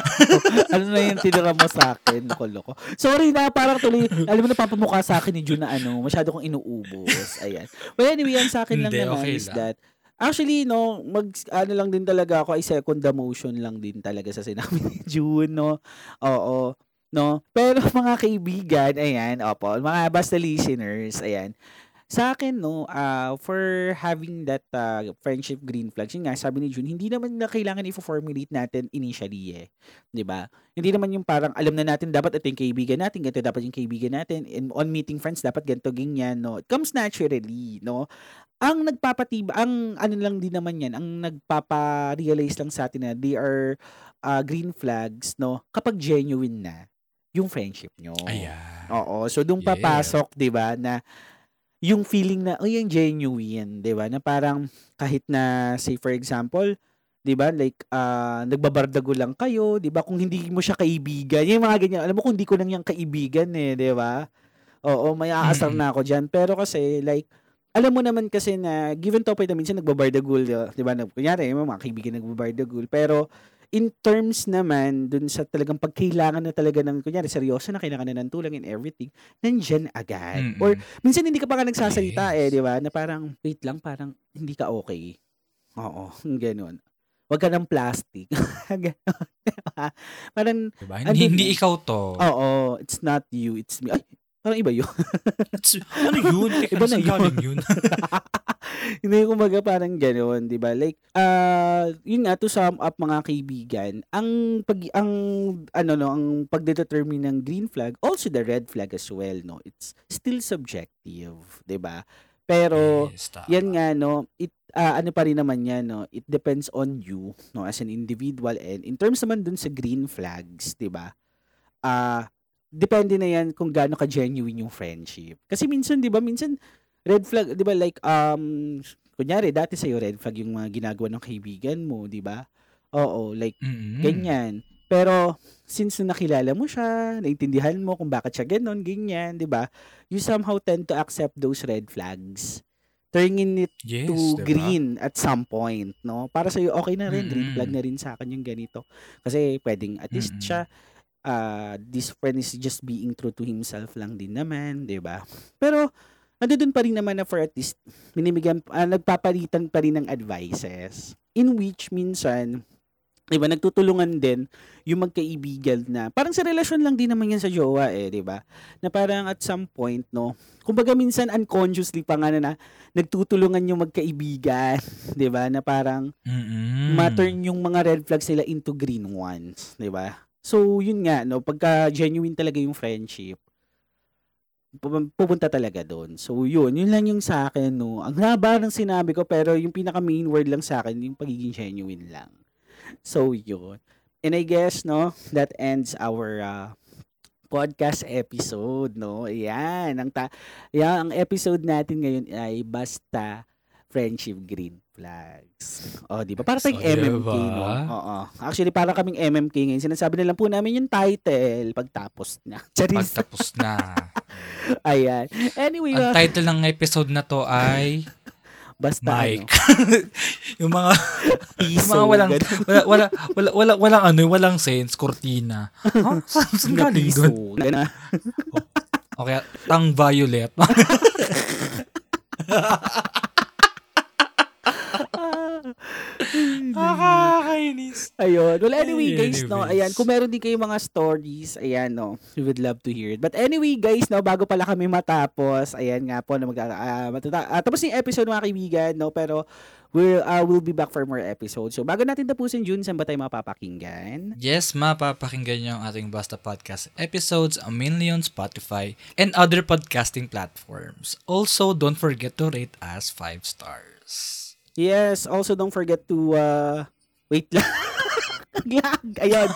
[0.77, 2.29] ano na yung tinira mo sa akin?
[2.29, 2.77] Loko-loko.
[3.01, 6.37] Sorry na, parang tuloy, alam mo na papamukha sa akin ni Jun na ano, masyado
[6.37, 7.41] kong inuubos.
[7.41, 7.65] Ayan.
[7.97, 9.57] Well, anyway, yan sa akin lang Hindi, naman okay is lang.
[9.57, 9.75] that,
[10.21, 14.29] actually, no, mag, ano lang din talaga ako, ay second the motion lang din talaga
[14.37, 15.81] sa sinabi ni Jun, no?
[16.21, 16.77] Oo.
[17.13, 17.41] No?
[17.57, 21.57] Pero mga kaibigan, ayan, opo, mga basta listeners, ayan,
[22.13, 26.69] sa akin, no, uh, for having that uh, friendship green flags, yun nga, sabi ni
[26.69, 29.67] Jun, hindi naman na kailangan i-formulate natin initially eh.
[30.13, 30.45] 'di ba?
[30.77, 33.73] Hindi naman yung parang alam na natin dapat ito yung kaibigan natin, ganito dapat yung
[33.73, 34.45] kaibigan natin.
[34.45, 36.61] And on meeting friends dapat ganito ganyan, no.
[36.61, 38.05] It comes naturally, no.
[38.61, 43.41] Ang nagpapatiba, ang ano lang din naman 'yan, ang nagpapa-realize lang sa atin na they
[43.41, 43.81] are
[44.21, 46.77] uh, green flags, no, kapag genuine na
[47.33, 48.13] yung friendship nyo.
[48.29, 48.93] Ayan.
[48.93, 49.25] Oo.
[49.33, 49.73] So, doon Yeah.
[49.73, 51.01] papasok, di ba, na
[51.83, 56.79] yung feeling na, oh, yung genuine, di ba, na parang kahit na, say for example,
[57.27, 61.67] di ba, like, ah nagbabardago lang kayo, di ba, kung hindi mo siya kaibigan, yung
[61.67, 64.27] mga ganyan, alam mo, kung hindi ko lang yung kaibigan eh, di ba?
[64.87, 66.27] Oo, may aasar na ako dyan.
[66.31, 67.27] Pero kasi, like,
[67.75, 70.43] alam mo naman kasi na, given topic na minsan nagbabardagul,
[70.75, 73.27] di ba, nag- kunyari, yung mga kaibigan nagbabardagul, pero,
[73.73, 78.21] in terms naman, dun sa talagang pagkailangan na talaga ng, kunyari, seryoso na kailangan na
[78.21, 79.09] ng tulong and everything,
[79.41, 80.45] nandyan agad.
[80.45, 80.61] Mm-mm.
[80.61, 82.53] Or, minsan hindi ka pa nagsasalita eh, Yes.
[82.53, 82.77] di ba?
[82.79, 85.17] Na parang, wait lang, parang hindi ka okay.
[85.81, 86.13] Oo,
[86.45, 86.79] ganun.
[87.33, 88.29] Huwag ka ng plastic.
[88.69, 89.89] Diba?
[90.37, 90.97] Parang, Diba?
[91.01, 92.21] Hindi, hindi ikaw to.
[92.21, 93.89] oo, it's not you, it's me.
[93.89, 94.05] Ay,
[94.43, 94.91] parang iba yun.
[95.97, 96.51] Ano yun?
[96.67, 97.35] Teka, Iba na yun.
[97.39, 97.59] yun?
[99.03, 100.75] Hindi, kumbaga parang gano'n, di ba?
[100.75, 104.29] Like, ah yun nga, to sum up mga kaibigan, ang
[104.65, 105.11] pag, ang,
[105.71, 109.63] ano no, ang pagdetermine ng green flag, also the red flag as well, no?
[109.63, 112.03] It's still subjective, di ba?
[112.43, 113.47] Pero, Yes, tama.
[113.47, 116.11] yan nga, no, it, ah, ano pa rin naman yan, no?
[116.11, 118.59] It depends on you, no, as an individual.
[118.59, 121.15] And in terms naman dun sa green flags, di ba?
[121.79, 122.27] Ah,
[122.73, 125.37] depende na yan kung gaano ka-genuine yung friendship.
[125.47, 126.57] Kasi minsan, di ba, minsan,
[127.05, 128.81] red flag, di ba, like, um,
[129.15, 132.49] kunyari, dati sa'yo, red flag yung mga ginagawa ng kaibigan mo, di ba?
[132.97, 133.95] Oo, like, Mm-mm.
[134.01, 134.65] ganyan.
[134.89, 139.69] Pero, since nung nakilala mo siya, naintindihan mo kung bakit siya ganon, ganyan, di ba?
[140.09, 142.61] You somehow tend to accept those red flags.
[143.13, 144.45] Turning it Yes, to diba?
[144.45, 146.29] green at some point, no?
[146.33, 147.55] Para sa'yo, okay na rin, green Mm-mm.
[147.55, 148.85] flag na rin sa akin yung ganito.
[149.25, 150.41] Kasi pwedeng at least Mm-mm.
[150.41, 150.67] siya,
[151.23, 155.23] ah, this friend is just being true to himself lang din naman, di ba?
[155.59, 155.91] Pero,
[156.43, 157.79] nandoon pa rin naman na for at least,
[158.15, 161.15] binibigyan, ah, nagpapalitan pa rin ng advices.
[161.33, 162.67] In which, minsan,
[163.31, 164.51] di ba, nagtutulungan din
[164.83, 168.43] yung magkaibigan na, parang sa relasyon lang din naman yan sa jowa eh, di ba?
[168.83, 170.35] Na parang at some point, no,
[170.67, 172.53] kumbaga minsan unconsciously pa nga na, na
[172.93, 174.83] nagtutulungan yung magkaibigan,
[175.21, 175.47] di ba?
[175.47, 176.99] Na parang, Mm-mm.
[176.99, 180.19] ma-turn yung mga red flags nila into green ones, 'di ba?
[180.43, 183.39] So, yun nga no, pagka genuine talaga yung friendship,
[184.83, 186.19] pu- pupunta talaga doon.
[186.19, 188.03] So, yun, yun lang yung sa akin no.
[188.03, 191.55] Ang haba ng sinabi ko pero yung pinaka main word lang sa akin yung pagiging
[191.55, 192.31] genuine lang.
[193.07, 193.79] So, yun.
[194.27, 196.67] And I guess no, that ends our uh,
[197.47, 199.31] podcast episode, no?
[199.31, 200.27] Ayan, ang ta
[200.75, 203.47] yan, ang episode natin ngayon ay basta
[203.87, 205.89] friendship green flags.
[206.07, 206.45] O, di ba?
[206.45, 207.73] Para So, tayong MMK, diba?
[207.81, 207.89] no?
[207.91, 208.17] Oo.
[208.39, 209.83] Actually, para kaming MMK ngayon.
[209.83, 212.61] Sinasabi na lang po namin yung title pagtapos na.
[212.77, 213.17] Charis.
[213.17, 213.73] Pagtapos na.
[214.87, 215.27] Ayan.
[215.55, 218.05] Anyway, Ang uh, title ng episode na to ay
[218.77, 219.47] basta Mike.
[219.47, 219.95] ano,
[220.61, 220.93] yung mga
[221.55, 221.71] piso.
[221.71, 222.31] yung mga walang
[222.67, 225.71] wala wala wala wala walang ano, walang sense, cortina.
[225.79, 226.19] Huh?
[226.27, 227.63] Saan, galing doon?
[229.15, 230.51] Okay, tang violet.
[236.75, 238.13] Nakakainis.
[238.19, 238.57] Ayun.
[238.59, 242.59] Well, anyway, guys, no, ayan, kung meron din kayong mga stories, ayan, no, we would
[242.59, 243.21] love to hear it.
[243.23, 247.49] But anyway, guys, no, bago pala kami matapos, ayan nga po, na mag, ah, matata-
[247.49, 249.47] ah, tapos yung episode, mga kaibigan, no, pero
[249.95, 251.77] we'll, uh, we'll be back for more episodes.
[251.77, 254.35] So, bago natin tapusin, June, saan ba tayo mapapakinggan?
[254.41, 261.15] Yes, mapapakinggan nyo ang ating Basta Podcast episodes mainly on Spotify and other podcasting platforms.
[261.31, 264.42] Also, don't forget to rate us 5 stars.
[264.73, 266.79] Yes, also don't forget to, uh,
[267.29, 267.65] wait lang.
[268.53, 269.51] Naglag.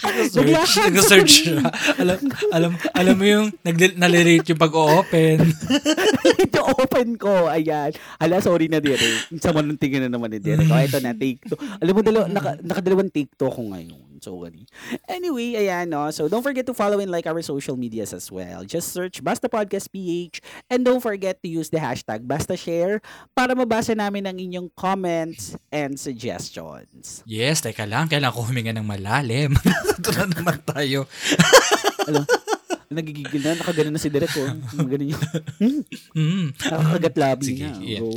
[0.00, 1.60] Naglahan, nag-search siya.
[2.00, 2.18] Alam,
[2.50, 5.38] alam, alam mo yung nag- nalirate yung pag-open.
[6.40, 7.46] ito open ko.
[7.46, 7.94] Ayan.
[8.18, 8.98] Ala, sorry na dire.
[9.38, 10.62] Sa manuntingin na naman ni dire.
[10.66, 11.58] Oh, ito na, take two.
[11.78, 14.09] Alam mo, dalaw, naka, nakadalawang take two ako ngayon.
[14.20, 14.68] Sorry.
[15.08, 16.08] Anyway, ayan, no.
[16.10, 18.62] So, don't forget to follow and like our social medias as well.
[18.62, 23.00] Just search Basta Podcast PH and don't forget to use the hashtag Basta Share
[23.32, 27.24] para mabasa namin ang inyong comments and suggestions.
[27.24, 28.06] Yes, teka lang.
[28.06, 29.56] Kailangan ko huminga ng malalim.
[29.98, 31.08] Ito na naman tayo.
[32.04, 32.24] Alam,
[32.90, 34.50] nagigigil na, nakaganon na si Derek, oh.
[34.76, 35.22] Ganun yung,
[36.18, 36.46] Mm.
[36.58, 37.78] nakakagat labi Sige, na.
[37.80, 38.00] yeah.
[38.02, 38.10] Go.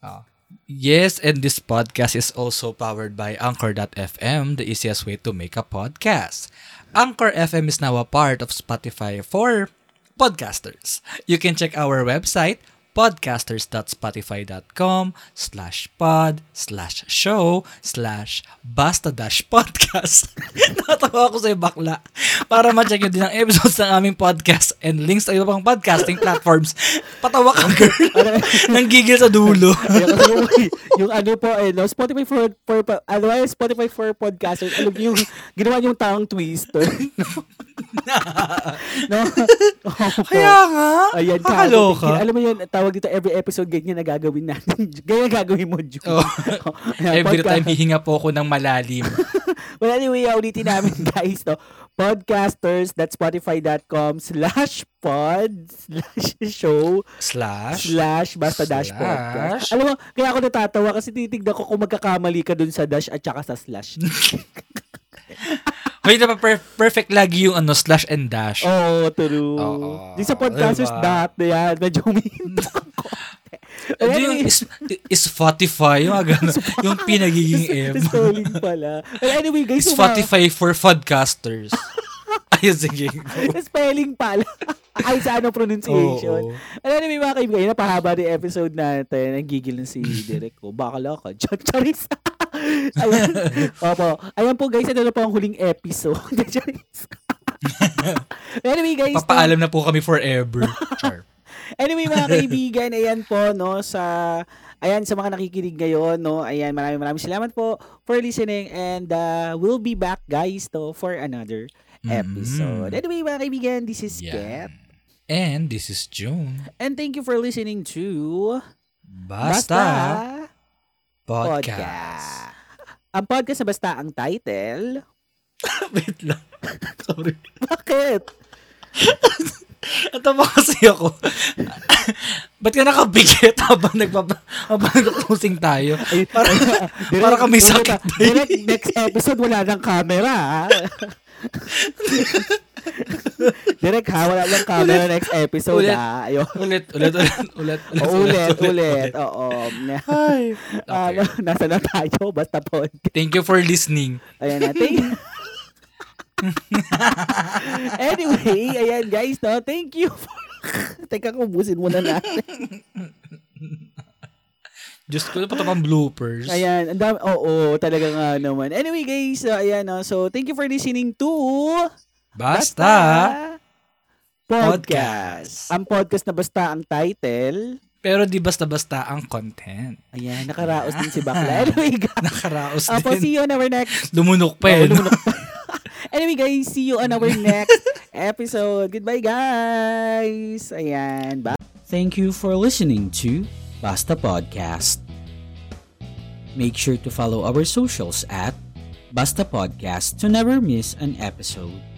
[0.00, 0.24] Ah.
[0.70, 5.66] Yes, and this podcast is also powered by Anchor.fm, the easiest way to make a
[5.66, 6.46] podcast.
[6.94, 9.66] Anchor FM is now a part of Spotify for
[10.14, 11.02] podcasters.
[11.26, 12.58] You can check our website,
[12.92, 20.34] podcasters.spotify.com slash pod slash show slash basta dash podcast.
[20.86, 22.02] Natawa ako sa bakla
[22.50, 26.18] para ma-check nyo din ang episodes ng aming podcast and links sa iba pang podcasting
[26.18, 26.74] platforms.
[27.22, 27.94] Patawa ka, girl.
[28.74, 29.70] Nanggigil sa dulo.
[29.90, 30.46] Yung,
[31.06, 35.18] yung ano po, eh, no, Spotify for, for, ano eh, Spotify for podcasters, niyo yung,
[35.54, 36.84] ginawa yung taong twister.
[39.10, 39.18] no?
[40.26, 40.88] Kaya nga.
[41.16, 42.18] Ayan, kakaloka.
[42.18, 44.88] Alam mo yun, tawag dito, every episode, ganyan na gagawin natin.
[45.08, 46.00] ganyan gagawin mo, Ju.
[46.08, 46.24] Oh.
[46.96, 49.04] Ayan, Every podca- time hihinga po ako ng malalim.
[49.76, 51.60] Well, anyway, ulitin namin, guys, no?
[51.92, 57.92] Podcasters.spotify.com slash pod slash show Slash.
[57.92, 58.96] slash basta dash Slash.
[58.96, 59.68] podcast.
[59.76, 63.20] Alam mo, kaya ako natatawa kasi titignan ko kung magkakamali ka dun sa dash at
[63.20, 64.00] saka sa slash.
[66.10, 68.66] Hoy, na per- perfect lagi yung ano, slash and dash.
[68.66, 69.54] Oo, oh, true.
[69.54, 69.88] Oo,
[70.18, 71.06] Di sa podcasters diba?
[71.06, 73.06] dot, yan, medyo umihinto ako.
[74.02, 74.62] Yung is,
[75.10, 76.54] is Spotify, yung mga ganun,
[76.86, 77.94] yung pinagiging M.
[77.98, 79.02] Spelling pala.
[79.18, 81.74] Well, anyway, guys, Spotify for podcasters.
[82.60, 83.06] Ayun, sige.
[83.68, 84.44] spelling pala.
[85.06, 86.52] Ay, sa ano pronunciation.
[86.52, 86.54] Oo.
[86.82, 89.38] Well, anyway, mga kaibigan, napahaba rin episode natin.
[89.38, 90.74] Ang gigil na si Derek ko.
[90.74, 91.32] Bakala ka.
[91.40, 92.04] Char charis.
[93.00, 93.32] Ayan.
[93.80, 94.20] Opo.
[94.36, 96.18] Ayan po guys, ito na po ang huling episode.
[98.64, 99.20] Anyway guys, no?
[99.24, 100.64] Papaalam na po kami forever.
[101.00, 101.28] Char.
[101.78, 104.02] Anyway, mga kaibigan, ayan po, no, sa,
[104.82, 109.54] ayan, sa mga nakikinig ngayon, no, ayan, maraming maraming salamat po for listening and uh,
[109.54, 111.70] we'll be back, guys, to, for another
[112.02, 112.90] episode.
[112.90, 112.96] Mhm.
[112.96, 114.70] Anyway, mga kaibigan, this is Ket, Yan.
[115.30, 116.66] And this is June.
[116.76, 118.58] and thank you for listening to
[119.04, 120.48] Basta,
[121.22, 122.50] Podcast.
[123.10, 125.02] Ang podcast na basta ang title.
[125.94, 126.42] Wait lang.
[127.06, 127.34] Sorry.
[127.60, 128.22] Bakit?
[130.12, 131.08] Natawa kasi ako.
[132.60, 134.36] Ba't ka nakabigit habang nagpapa
[134.68, 135.96] habang nag-closing tayo?
[136.12, 136.52] Ay, Para,
[137.08, 137.98] para kami sakit.
[138.20, 140.68] direct next episode, wala nang camera,
[141.40, 141.48] ha?
[143.80, 145.96] Direct ha, wala lang camera next episode, Ulit.
[145.96, 146.28] ha?
[146.28, 146.46] Ayun.
[146.56, 149.12] ulit, ulit, ulit, ulit, O, ulit, ulit.
[149.16, 149.48] Oo.
[150.06, 150.56] Ay.
[150.84, 151.40] Ano, Okay.
[151.40, 152.28] nasa na tayo?
[152.30, 152.84] Basta po.
[153.12, 154.20] Thank you for listening.
[154.38, 155.16] Ayan natin.
[158.00, 159.60] anyway, ayan guys, no?
[159.60, 160.32] Thank you for...
[161.10, 162.44] Teka, kubusin muna natin.
[165.10, 166.46] Diyos ko, pa pang bloopers.
[166.46, 168.70] Ayan, ang dami, oo, talaga nga naman.
[168.70, 170.06] Anyway guys, so, ayan, no?
[170.06, 171.30] So, thank you for listening to...
[172.38, 172.86] Basta,
[174.46, 174.90] Podcast.
[174.90, 175.54] Podcast.
[175.70, 177.78] Ang podcast na basta ang title.
[178.00, 179.94] pero di basta-basta ang content.
[180.10, 181.68] Ayan, nakaraos din si Bakla.
[181.68, 182.18] Anyway, guys.
[182.24, 183.20] Nakaraos Apo, din.
[183.20, 184.88] see you on our next Lumunok pa eh.
[184.88, 185.32] Lumunok pa.
[186.16, 188.90] anyway guys, see you on our next episode.
[188.90, 190.72] Goodbye guys.
[190.72, 191.44] Ayan.
[191.44, 191.60] Bye.
[191.86, 193.44] Thank you for listening to
[193.80, 195.00] Basta Podcast.
[196.54, 198.54] Make sure to follow our socials at
[199.12, 201.89] Basta Podcast to never miss an episode.